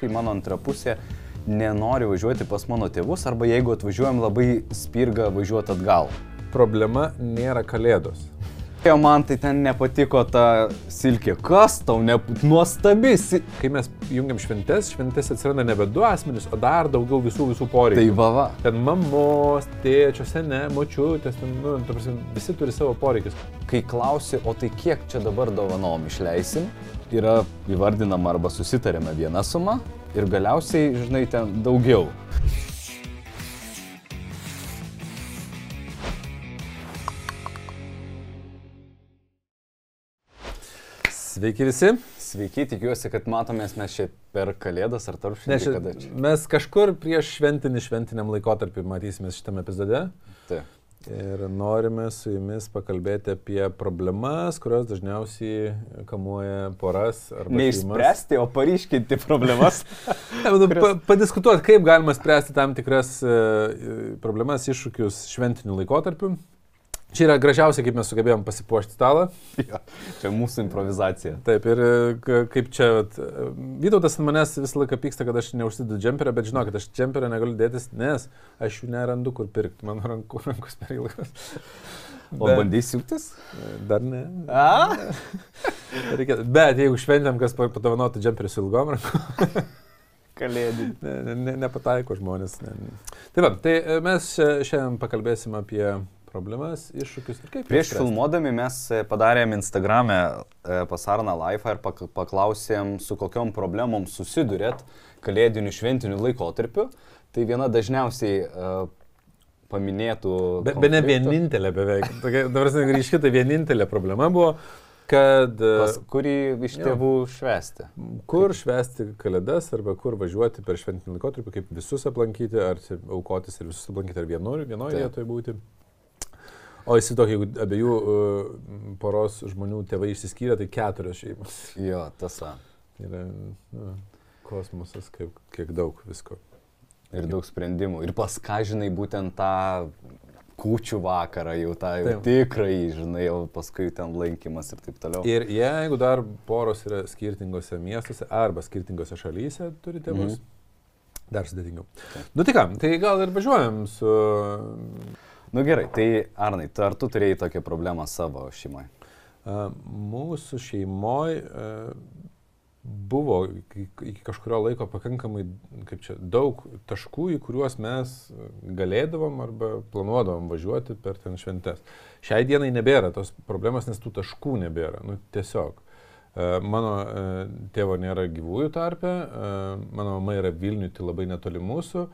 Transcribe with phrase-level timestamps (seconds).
[0.00, 0.96] kai mano antra pusė
[1.48, 6.10] nenori važiuoti pas mano tėvus, arba jeigu atvažiuojam labai spirga važiuoti atgal.
[6.52, 8.28] Problema nėra kalėdos.
[8.96, 11.34] Man tai ten nepatiko ta silkė.
[11.44, 12.16] Kas tau ne...
[12.42, 13.16] nuostabi?
[13.20, 17.68] si- Kai mes jungiam šventes, šventes atsiranda nebe du asmenys, o dar daugiau visų visų
[17.72, 18.00] poreikių.
[18.00, 18.46] Tai va va.
[18.64, 23.36] Ten mamos, tėčio, sene, močiutės, ten, nu, prasme, visi turi savo poreikius.
[23.68, 26.70] Kai klausi, o tai kiek čia dabar dovanom išleisim,
[27.12, 29.78] yra įvardinama arba susitarėme viena suma
[30.16, 32.06] ir galiausiai, žinai, ten daugiau.
[41.38, 41.92] Sveiki visi.
[42.18, 46.08] Sveiki, tikiuosi, kad matomės mes čia per kalėdas ar tarp švenčių kada čia.
[46.24, 50.00] mes kažkur prieš šventinį šventiniam laikotarpį matysime šitame epizode.
[50.50, 50.74] Taip.
[51.06, 55.76] Ir norime su jumis pakalbėti apie problemas, kurios dažniausiai
[56.10, 57.62] kamuoja poras arba šeimas.
[57.62, 59.84] Neišspręsti, o paryškinti problemas.
[60.38, 63.38] Ne, bet pa, padiskutuoti, kaip galima spręsti tam tikras e,
[64.22, 66.34] problemas, iššūkius šventiniu laikotarpiu.
[67.16, 69.22] Čia yra gražiausia, kaip mes sugebėjom pasipuošti stalą.
[69.56, 69.78] jo,
[70.20, 71.38] čia mūsų improvizacija.
[71.46, 73.46] Taip, ir e, kaip čia, e,
[73.80, 77.88] Vytautas manęs visą laiką pyksta, kad aš neužsidedu džemperio, bet žinokit, aš džemperio negaliu dėtis,
[77.96, 78.26] nes
[78.60, 81.32] aš jų nerandu, kur pirkti, mano rankų, rankos per ilgas.
[82.36, 82.58] O bet...
[82.60, 83.30] bandys siūtis?
[83.88, 84.20] Dar ne.
[84.52, 84.92] A?
[86.20, 89.64] Reikia, bet jeigu šventėm, kas pa- padovanotų džemperį su ilgom rankom,
[90.38, 90.90] Kalėdį.
[91.02, 92.60] ne, ne, ne, nepataiko žmonės.
[92.62, 92.92] Ne, ne.
[93.34, 95.82] Tai va, tai e, mes šia- šiandien pakalbėsim apie
[96.38, 97.66] problemas, iššūkius ir kaip.
[97.68, 104.06] Prieš filmuodami mes e, padarėm Instagram'e e, pasarną live ir pak- paklausėm, su kokiom problemom
[104.08, 104.86] susidurėt
[105.26, 106.88] kalėdiniu šventiniu laikotarpiu.
[107.34, 108.74] Tai viena dažniausiai e,
[109.72, 110.34] paminėtų.
[110.66, 112.10] Be, be ne vienintelė beveik.
[112.24, 114.54] Dabar grįžti, tai vienintelė problema buvo,
[115.08, 116.34] kad Pas kurį
[116.68, 117.88] iš tėvų švesti.
[118.28, 123.70] kur švesti kalėdas arba kur važiuoti per šventinį laikotarpį, kaip visus aplankyti, ar aukotis ir
[123.70, 125.56] visus aplankyti, ar vienoje vienoje vietoje būti.
[126.88, 128.52] O įsivaizduok, jeigu abiejų uh,
[129.02, 131.56] poros žmonių tėvai išsiskyrė, tai keturios šeimos.
[131.76, 132.54] Jo, tiesa.
[133.04, 133.92] Yra nu,
[134.48, 136.38] kosmosas, kaip, kiek daug visko.
[137.12, 138.02] Ir daug sprendimų.
[138.08, 139.52] Ir pas ką, žinai, būtent tą
[140.58, 145.22] kūčių vakarą, jau tą jau tikrai, žinai, jau paskui ten lankymas ir taip toliau.
[145.28, 151.30] Ir jeigu dar poros yra skirtingose miestuose arba skirtingose šalyse turi tėvus, Mhm.
[151.30, 151.86] dar sudėtingiau.
[152.34, 154.16] Nu tai ką, tai gal ir važiuojam su...
[155.52, 158.88] Nu gerai, tai Arnai, tu ar tu turėjai tokią problemą savo šeimoje?
[159.48, 161.42] Mūsų šeimoje
[162.88, 165.44] buvo iki kažkurio laiko pakankamai,
[166.00, 168.14] čia, daug taškų, į kuriuos mes
[168.78, 171.82] galėdavom arba planuodavom važiuoti per ten šventes.
[172.24, 175.02] Šiai dienai nebėra tos problemos, nes tų taškų nebėra.
[175.06, 175.82] Nu, tiesiog.
[176.38, 177.26] E, Mano e,
[177.76, 179.52] tėvo nėra gyvųjų tarpe, e,
[179.90, 182.04] mano mama yra Vilniuje, tai labai netoli mūsų.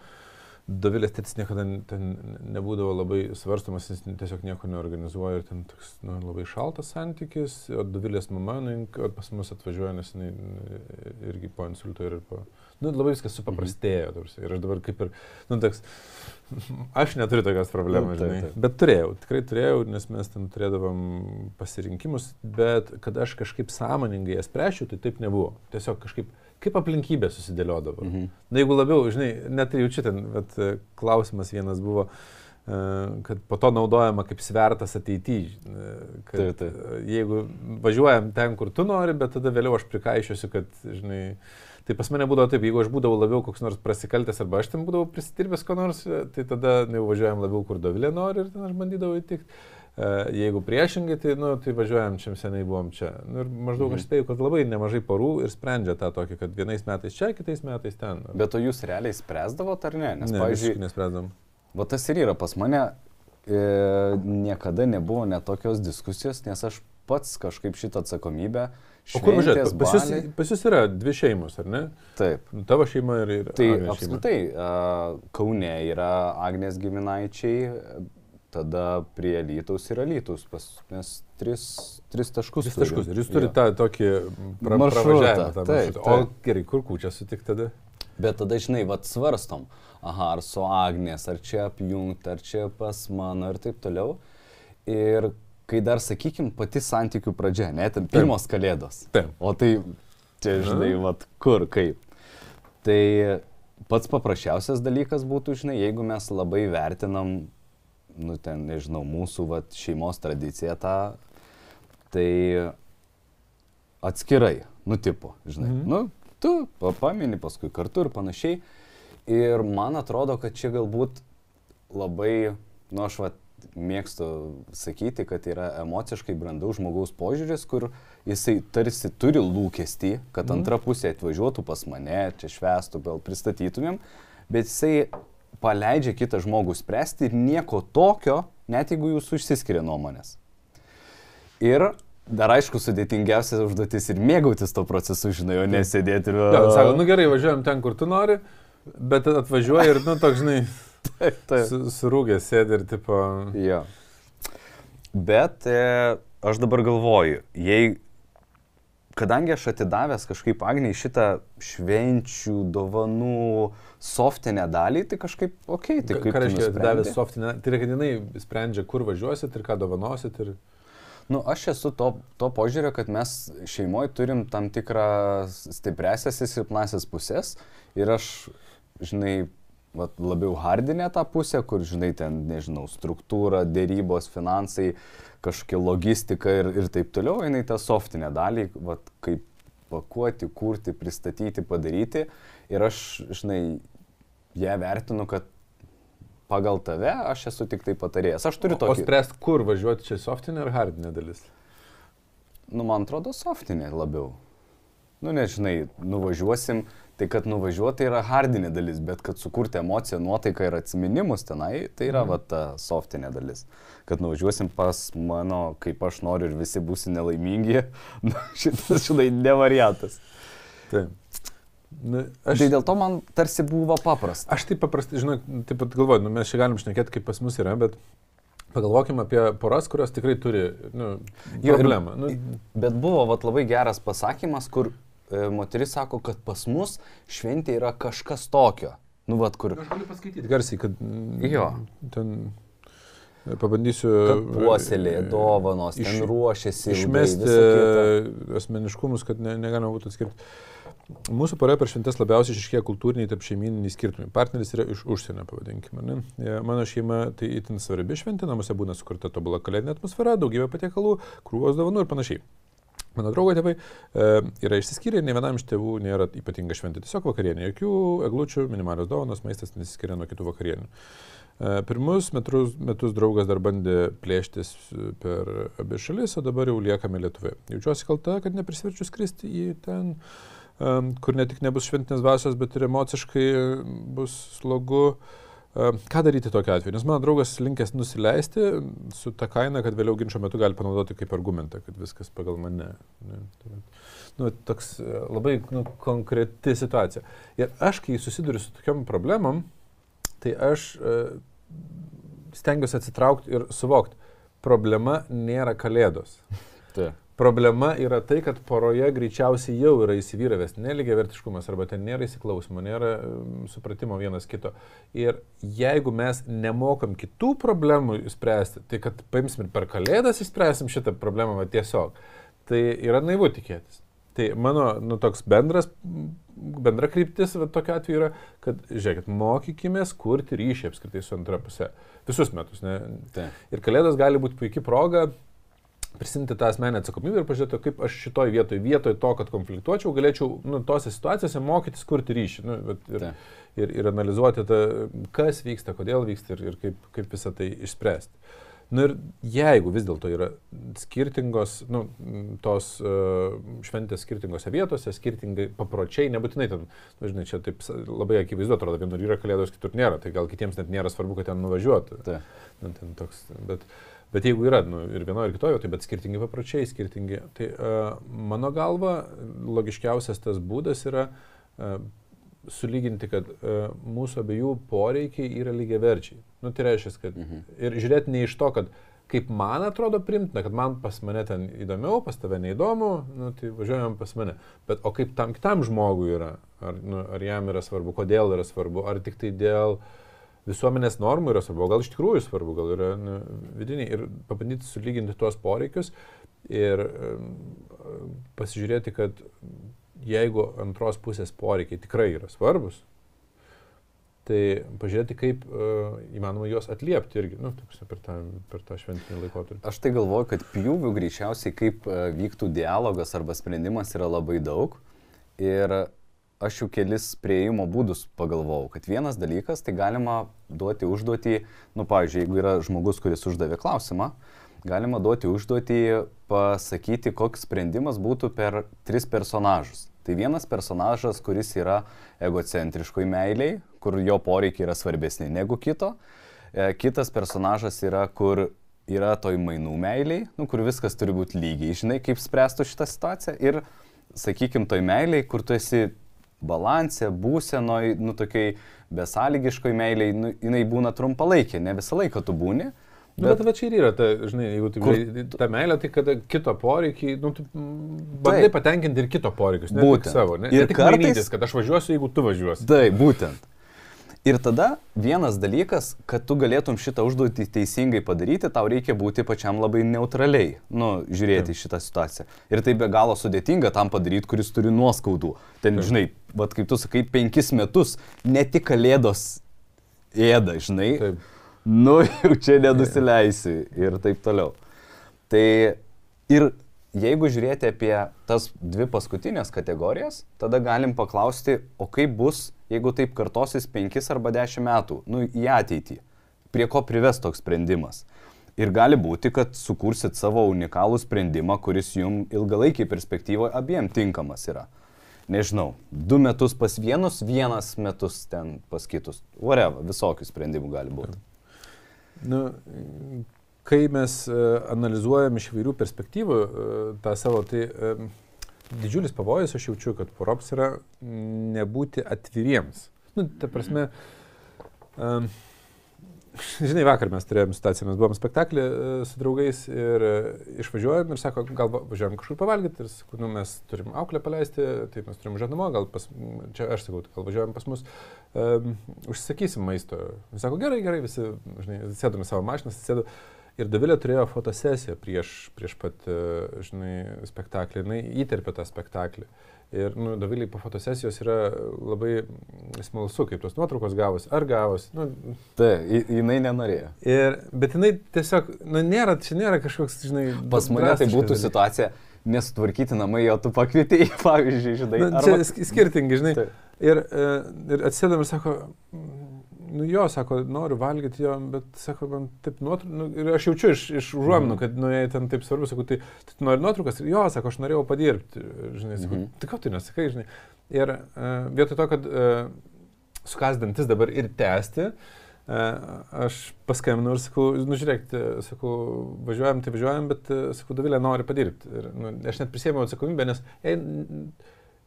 [0.65, 2.15] Dovilės tėtis niekada ten
[2.55, 7.85] nebūdavo labai svarstomas, jis tiesiog nieko neorganizuoja ir ten toks nu, labai šaltas santykis, o
[7.85, 10.31] Dovilės mama nu, pas mus atvažiuoja, nes jinai
[11.29, 12.47] irgi po insulto ir po...
[12.81, 14.33] Nu, labai viskas supaprastėjo, mhm.
[14.41, 15.13] ir aš dabar kaip ir,
[15.53, 15.85] nu, toks,
[17.05, 18.57] aš neturiu tokios problemos, Nu, taip, žinai, taip.
[18.65, 21.05] bet turėjau, tikrai turėjau, nes mes ten turėdavom
[21.61, 25.55] pasirinkimus, bet kad aš kažkaip sąmoningai jas spręšiu, tai taip nebuvo.
[25.77, 26.33] Tiesiog kažkaip,
[26.65, 28.07] kaip aplinkybė susidėliodavo.
[28.07, 28.31] Mhm.
[28.51, 30.57] Na jeigu labiau, žinai, net ir jaučiu ten, bet
[30.99, 32.07] klausimas vienas buvo,
[32.65, 32.79] e,
[33.27, 35.53] kad po to naudojama kaip svertas ateityje.
[36.31, 36.73] Kad Taip, taip.
[36.73, 37.45] e, jeigu
[37.85, 41.23] važiuojam ten, kur tu nori, bet tada vėliau aš prikaišiuosi, kad, žinai,
[41.85, 44.87] tai pas mane būdavo taip, jeigu aš būdavau labiau koks nors prasikaltęs arba aš ten
[44.89, 48.65] būdavau prisitirbęs ko nors, e, tai tada jau važiuojam labiau, kur dovilė nori ir ten
[48.65, 49.65] aš bandydavau įtikti.
[49.97, 53.13] E, Jeigu priešingai, tai, nu, tai važiuojam čia seniai buvom čia.
[53.31, 53.95] Nu, ir maždaug Mhm.
[54.01, 57.63] aš spėjau, kad labai nemažai porų ir sprendžia tą tokį, kad vienais metais čia, kitais
[57.63, 58.25] metais ten.
[58.35, 60.15] Bet o jūs realiai spręsdavot ar ne?
[60.17, 61.31] Nes, ne, pavyzdžiui, nespręsdam.
[61.75, 62.91] va tas ir yra pas mane,
[63.47, 68.71] e, niekada nebuvo netokios diskusijos, nes aš pats kažkaip šitą atsakomybę.
[69.15, 69.79] O kur važiuojate?
[69.79, 71.91] Pas, jūs- pas jūs yra dvi šeimos, ar ne?
[72.17, 72.41] Taip.
[72.53, 73.29] Nu, Tavo šeima ir...
[73.29, 77.69] ir Tai apskritai, a, Kaune yra Agnės giminaičiai,
[78.55, 81.11] tada prie Lytaus yra Lytaus, pas mes
[81.41, 81.65] tris,
[82.13, 82.69] tris taškus.
[82.69, 83.11] Tris taškus.
[83.11, 84.11] Ir jūs turite tą tokį
[84.63, 86.03] pra, Maršrutą, taip, maršrutą.
[86.05, 86.37] O taip.
[86.47, 87.71] gerai, kur kūčia sutik tada?
[88.15, 89.67] Bet tada, žinai, vad svarstom,
[90.05, 94.19] aha, ar su Agnės, ar čia apjungti, ar čia pas mano ir taip toliau.
[94.87, 95.33] Ir
[95.71, 99.07] kai dar, sakykim, pati santykių pradžia, net pirmos kalėdos.
[99.15, 99.33] Taip.
[99.41, 99.73] O tai,
[100.45, 101.03] čia, žinai, Na.
[101.09, 101.99] vad kur, kaip.
[102.85, 103.01] Tai
[103.91, 107.35] pats paprasčiausias dalykas būtų, žinai, jeigu mes labai vertinam,
[108.19, 110.99] nu ten, nežinau, mūsų vat, šeimos tradiciją tą,
[112.15, 112.29] tai
[114.05, 115.71] atskirai, nu tipo, žinai.
[115.71, 115.89] Mhm.
[115.91, 116.69] Nu, kartu,
[117.01, 118.61] pamini, paskui kartu ir panašiai.
[119.27, 121.23] Ir man atrodo, kad čia galbūt
[121.95, 122.55] labai,
[122.93, 123.41] nu aš vat,
[123.75, 124.27] mėgstu
[124.77, 127.89] sakyti, kad yra emociškai brandaus žmogaus požiūris, kur
[128.29, 130.59] jisai tarsi turi lūkestį, kad mhm.
[130.59, 134.03] antra pusė atvažiuotų pas mane, čia švestų, gal pristatytumėm,
[134.53, 135.09] bet jisai
[135.65, 140.37] paleidžia kitą žmogų spręsti ir nieko tokio, net jeigu jūs užsiskiria nuomonės.
[141.65, 141.93] Ir
[142.25, 146.41] dar aišku, sudėtingiausia užduotis ir mėgautis to procesu, žinai, o nesėdėti ir...
[146.57, 148.39] Ja, sako, nu gerai, važiuojam ten, kur tu nori,
[148.85, 150.59] bet atvažiuoji ir, nu, toks, žinai,
[151.19, 151.75] taip, taip.
[151.97, 153.21] surūgęs sėdi ir tipo...
[153.57, 153.83] Jo.
[155.15, 157.95] Bet e, aš dabar galvoju, jei
[159.19, 161.27] kadangi aš atidavęs kažkaip Agniai šitą
[161.63, 163.71] švenčių, dovanų,
[164.03, 166.35] softinę dalį, tai kažkaip, okei, okay, tai kaip...
[166.35, 167.57] Ką reiškia atidavęs softinę?
[167.63, 168.13] Tai yra, kad jinai
[168.43, 170.41] sprendžia, kur važiuosit ir ką dovanosit.
[170.43, 170.55] Ir...
[171.31, 173.35] Nu, aš esu to, to požiūrio, kad mes
[173.71, 177.55] šeimoje turim tam tikrą stipresias ir silpnasias pusės
[177.97, 178.33] ir aš,
[179.01, 179.47] žinai,
[179.95, 184.93] vat, labiau hardinę tą pusę, kur, žinai, ten, nežinau, struktūra, dėrybos, finansai,
[185.45, 189.45] kažkokia logistika ir, ir taip toliau, jinai tą softinę dalį, vat, kaip
[189.93, 192.27] pakuoti, kurti, pristatyti, padaryti.
[192.73, 193.01] Ir aš,
[193.41, 193.61] žinai,
[194.59, 195.47] ją vertinu, kad
[196.51, 198.47] pagal tave aš esu tik tai patarėjas.
[198.49, 198.95] Aš turiu tokį...
[198.95, 201.43] O spręst, kur važiuoti čia softinė ar hardinė dalis?
[202.73, 204.33] Nu, man atrodo, softinė labiau.
[205.25, 210.67] Nu, nežinai, nuvažiuosim, Tai kad nuvažiuoti tai yra hardinė dalis, bet kad sukurti emociją, nuotaiką
[210.67, 212.33] ir atminimus tenai, tai yra mhm.
[212.33, 213.69] va ta softinė dalis.
[214.09, 217.85] Kad nuvažiuosim pas mano, kaip aš noriu ir visi būsi nelaimingi,
[218.65, 220.19] šitas, žinai, ne variantas.
[220.91, 221.15] Taip.
[222.03, 222.59] Nu, aš...
[222.59, 224.51] Tai dėl to man tarsi buvo paprasta.
[224.57, 225.39] Aš taip paprastai, žinai,
[225.69, 227.95] taip pat galvoju, nu, mes čia galim šnekėti, kaip pas mus yra, bet
[228.75, 230.65] pagalvokime apie poras, kurios tikrai turi
[230.97, 231.15] nu,
[231.63, 232.17] problemą.
[232.19, 234.91] Jo, nu, bet buvo vat, labai geras pasakymas, kur
[235.31, 236.99] moteris sako, kad pas mus
[237.31, 238.95] šventė yra kažkas tokio.
[239.27, 239.73] Nu, vad, kur.
[239.81, 240.99] Aš galiu paskaityti garsiai, kad...
[241.49, 241.71] Jo.
[242.13, 242.35] Ten
[243.47, 244.13] e, pabandysiu.
[244.53, 246.93] Puoselė, dovanos, iš, ten ruošiasi.
[246.93, 247.57] Išmesti
[248.61, 250.49] asmeniškumus, kad ne, negalima būtų atskirti.
[251.33, 254.29] Mūsų pora per šventės labiausiai išriškėja kultūriniai tarp šeimininiai skirtumai.
[254.33, 256.05] Partneris yra iš užsienio, pavadinkime.
[256.05, 256.19] Ne?
[256.41, 261.19] E, mano šeima tai itin svarbi šventė, namuose būna sukurta tobula kalėdinė atmosfera, daugybė patiekalų,
[261.49, 262.45] krūvos dovanų ir panašiai.
[263.19, 264.27] Mano draugo tėvai e,
[264.67, 267.05] yra išsiskyrę ir ne vienam iš tėvų nėra ypatinga šventė.
[267.05, 267.69] Tiesiog vakarienė.
[267.71, 267.93] Jokių
[268.29, 270.89] eglučių, minimalios dovanos, maistas nesiskiria nuo kitų vakarienių.
[270.89, 274.75] E, pirmus metus, metus draugas dar bandė plėštis
[275.23, 277.57] per abi šalis, o dabar jau liekame Lietuvoje.
[277.77, 280.17] Jaučiuosi kalta, kad neprisverčiu skristi į ten,
[280.81, 283.49] e, kur ne tik nebus šventinės dvasios, bet ir emociškai
[284.19, 285.07] bus slogu.
[285.15, 285.41] E,
[285.75, 286.95] Ką daryti tokiu atveju?
[286.95, 288.69] Nes mano draugas linkęs nusileisti
[289.15, 292.93] su ta kaina, kad vėliau ginčio metu gali panaudoti kaip argumentą, kad viskas pagal mane.
[293.27, 293.81] Ne, tai,
[294.39, 297.25] nu, toks e, labai nu, konkreti situacija.
[297.59, 299.65] Ir aš, kai susiduriu su tokiam problemam,
[300.45, 301.35] tai aš uh,
[302.55, 304.15] stengiuosi atsitraukti ir suvokti,
[304.63, 306.39] problema nėra kalėdos.
[306.95, 307.11] Tai.
[307.37, 312.79] Problema yra tai, kad poroje greičiausiai jau yra įsivyravęs neligia vertiškumas arba ten nėra įsiklausimo,
[312.85, 313.09] nėra
[313.73, 314.71] supratimo vienas kito.
[315.19, 321.17] Ir jeigu mes nemokam kitų problemų spręsti, tai kad paimsim ir per kalėdas įspręsim šitą
[321.19, 322.21] problemą va, tiesiog,
[322.71, 323.99] tai yra naivu tikėtis.
[324.39, 325.89] Tai mano nu, toks bendras,
[326.55, 328.29] bendra kryptis va, tokia atveju yra,
[328.63, 331.91] kad, žiūrėkit, mokykime kurti ryšį apskritai su antra pusė.
[332.31, 332.79] Visus metus.
[332.87, 332.95] Ne?
[333.35, 333.49] Tai.
[333.75, 335.27] Ir kalėdos gali būti puikia proga
[336.19, 340.51] prisimti tą asmenę atsakomybę ir pažiūrėti, kaip aš šitoj vietoj, vietoj to, kad konfliktuočiau, galėčiau
[340.67, 343.27] nu, tose situacijose mokytis kurti ryšį nu, ir,
[343.81, 344.83] ir, ir analizuoti, tą,
[345.35, 348.63] kas vyksta, kodėl vyksta ir, ir kaip, kaip visą tai išspręsti.
[348.95, 349.15] Na nu, ir
[349.57, 350.51] jeigu vis dėlto yra
[351.01, 352.05] skirtingos, nu,
[352.63, 356.85] tos uh, šventės skirtingose vietose, skirtingai papročiai, nebūtinai ten,
[357.19, 360.77] nu, žinai, čia taip labai akivaizdu atrodo, vienur yra kalėdos, kitur nėra, tai gal kitiems
[360.79, 362.21] net nėra svarbu, kad ten nuvažiuotų.
[362.29, 362.43] Tai.
[362.85, 366.03] Nu, ten toks, bet, uh, Bet jeigu yra nu, ir vienoje, ir kitoje, tai bet
[366.03, 367.39] skirtingi papročiai, skirtingi.
[367.55, 368.07] Tai uh,
[368.51, 369.15] mano galva,
[369.79, 372.01] logiškiausias tas būdas yra uh,
[372.67, 376.41] sulyginti, kad uh, mūsų abiejų poreikiai yra lygiaverčiai.
[376.67, 377.67] Nu, tai reiškia, kad mhm.
[377.79, 378.91] ir žiūrėti ne iš to, kad
[379.31, 383.71] kaip man atrodo primtina, kad man pas mane ten įdomiau, pas tave neįdomu, nu, tai
[383.77, 384.59] važiuojam pas mane.
[384.91, 386.51] Bet o kaip tam kitam žmogui yra,
[386.83, 390.21] ar, nu, ar jam yra svarbu, kodėl yra svarbu, ar tik tai dėl uh,
[390.69, 393.39] visuomenės normų yra svarbu, gal iš tikrųjų svarbu, gal yra nu,
[393.81, 396.13] vidiniai ir pabandyti sulyginti tuos poreikius
[396.73, 397.51] ir um,
[398.59, 399.43] pasižiūrėti, kad
[400.25, 403.03] jeigu antros pusės poreikiai tikrai yra svarbus,
[404.49, 408.41] tai pažiūrėti, kaip uh, įmanoma juos atliepti irgi, nu, taip, per, tą,
[408.73, 409.85] per tą šventinį laikotarpį.
[409.89, 414.99] Aš tai galvoju, kad pjūvių greičiausiai, kaip uh, vyktų dialogas arba sprendimas yra labai daug.
[415.61, 415.93] Ir
[416.65, 421.59] aš jau kelis prieimo būdus pagalvojau, kad vienas dalykas, tai galima duoti užduotį,
[421.99, 424.33] nu, pavyzdžiui, jeigu yra žmogus, kuris uždavė klausimą,
[424.85, 426.01] galima duoti užduotį
[426.51, 430.09] pasakyti, koks sprendimas būtų per tris personažus.
[430.25, 432.03] Tai vienas personažas, kuris yra
[432.45, 436.15] egocentriškoj meiliai, kur jo poreikiai yra svarbesni negu kito.
[436.73, 438.71] E, kitas personažas yra, kur
[439.11, 443.57] yra toj mainų meiliai, nu, kur viskas turi būti lygiai, žinai, kaip spręstų šitą situaciją.
[443.61, 443.83] Ir,
[444.35, 446.07] sakykime, toj meiliai, kur tu esi
[446.67, 448.77] balansė, būsenoj, nu, tokiai
[449.15, 452.91] besąlygiškoj meiliai, nu, jinai būna trumpalaikė, ne visą laiką tu būni.
[453.35, 455.17] Bet, bet va čia ir yra, ta, žinai, jeigu tu kur...
[455.59, 457.65] ta meilė, tai kada kito poreikiai, nu, tu
[458.47, 460.71] bandai patenkinti ir kito poreikius, ne būtent savo, ne?
[460.71, 462.87] Ir ne kartais, mainytis, kad aš važiuosiu, jeigu tu važiuosi.
[462.87, 463.67] Taip, būtent.
[464.45, 469.79] Ir tada vienas dalykas, kad tu galėtum šitą užduotį teisingai padaryti, tau reikia būti pačiam
[469.81, 472.45] labai neutraliai, nu, žiūrėti į šitą situaciją.
[472.69, 475.55] Ir tai be galo sudėtinga tam padaryti, kuris turi nuoskaudų.
[475.81, 476.09] Ten, Taip.
[476.11, 479.47] žinai, vad kaip tu sakai, penkis metus ne tik kalėdos
[480.37, 481.11] ėda, žinai.
[481.25, 481.51] Taip.
[481.89, 484.75] Nu, jau čia nenusileisi ir taip toliau.
[485.49, 485.65] Tai
[486.53, 486.69] ir
[487.15, 488.15] jeigu žiūrėti apie
[488.49, 494.53] tas dvi paskutinės kategorijas, tada galim paklausti, o kaip bus jeigu taip kartosis 5 arba
[494.55, 496.19] 10 metų, nu, į ateitį,
[496.75, 498.25] prie ko prives toks sprendimas.
[498.75, 504.89] Ir gali būti, kad sukursit savo unikalų sprendimą, kuris jums ilgalaikiai perspektyvoje abiem tinkamas yra.
[505.47, 509.43] Nežinau, du metus pas vienus, vienas metus ten pas kitus.
[509.61, 511.39] Whatever, visokių sprendimų gali būti.
[512.49, 512.65] Nu,
[513.89, 514.61] kai mes e,
[514.95, 516.87] analizuojam iš įvairių perspektyvų e,
[517.25, 517.89] tą savo, tai
[519.03, 523.09] didžiulis pavojus aš jaučiu, kad poroms yra nebūti atviriems.
[523.35, 524.09] Nu, ta prasme,
[525.19, 525.49] um,
[526.55, 528.83] Žinai, vakar mes turėjom situaciją, mes buvom spektaklį
[529.27, 530.25] su draugais ir
[530.85, 535.27] išvažiuojam ir sako, gal važiuojam kažkur pavalgyti ir sakau, nu, mes turim auklę paleisti, taip
[535.27, 536.29] mes turim žadamo, gal pas,
[536.77, 538.05] čia aš sakau, gal važiuojam pas mus,
[538.55, 538.95] um,
[539.27, 540.21] užsisakysim maisto.
[540.55, 541.49] Jis sako, gerai, gerai, visi,
[541.89, 543.27] žinai, sėdome savo mašiną, sėdome
[543.75, 546.35] Ir Davilė turėjo fotosesiją prieš, prieš pat, e,
[546.87, 547.15] žinai,
[547.49, 549.49] spektaklį, jinai įterpė tą spektaklį.
[549.95, 551.57] Ir, nu, Davilė po fotosesijos yra
[551.99, 552.45] labai
[553.03, 555.11] smalsu, kaip tos nuotraukos gavosi, ar gavosi.
[555.15, 555.27] Nu,
[555.79, 557.11] tai, jinai nenorėjo.
[557.27, 561.63] Ir, bet jinai tiesiog, nu, nėra, čia nėra kažkoks, žinai, pas mane tai būtų dalykai.
[561.67, 562.09] situacija,
[562.57, 565.23] nesutvarkyti namai, jo tu pakvietėjai, pavyzdžiui, žinai.
[565.25, 565.87] Nu, čia arba...
[565.91, 566.55] skirtingi, žinai.
[566.59, 566.69] Tai.
[567.03, 567.47] Ir, e,
[567.95, 568.79] ir atsėdam ir sako,
[569.95, 573.93] nu jo, sako, noriu valgyti jo, bet, sako, man taip nuotraukas, nu, ir aš jaučiu
[573.95, 574.81] iš, iš užuominų, mm.
[574.83, 577.73] kad, nu, jei ten taip svarbu, sako, tai, tai tu nori nuotraukas, ir jo, sako,
[577.73, 578.65] aš norėjau padirbti,
[578.99, 579.63] žinai, sako, -hmm.
[579.63, 580.45] tai ką tu nesakai, žinai.
[580.95, 582.69] Ir uh, vietoj to, kad uh,
[583.45, 585.43] sukasdantis dabar ir tęsti, uh,
[586.45, 588.29] aš paskambinu ir sakau, nu žiūrėk,
[588.67, 588.95] sakau,
[589.49, 591.89] važiuojam, tai važiuojam, bet, sakau, Davilė nori padirbti.
[591.89, 593.97] Ir, nu, aš net prisėmiau atsakomybę, nes, ei,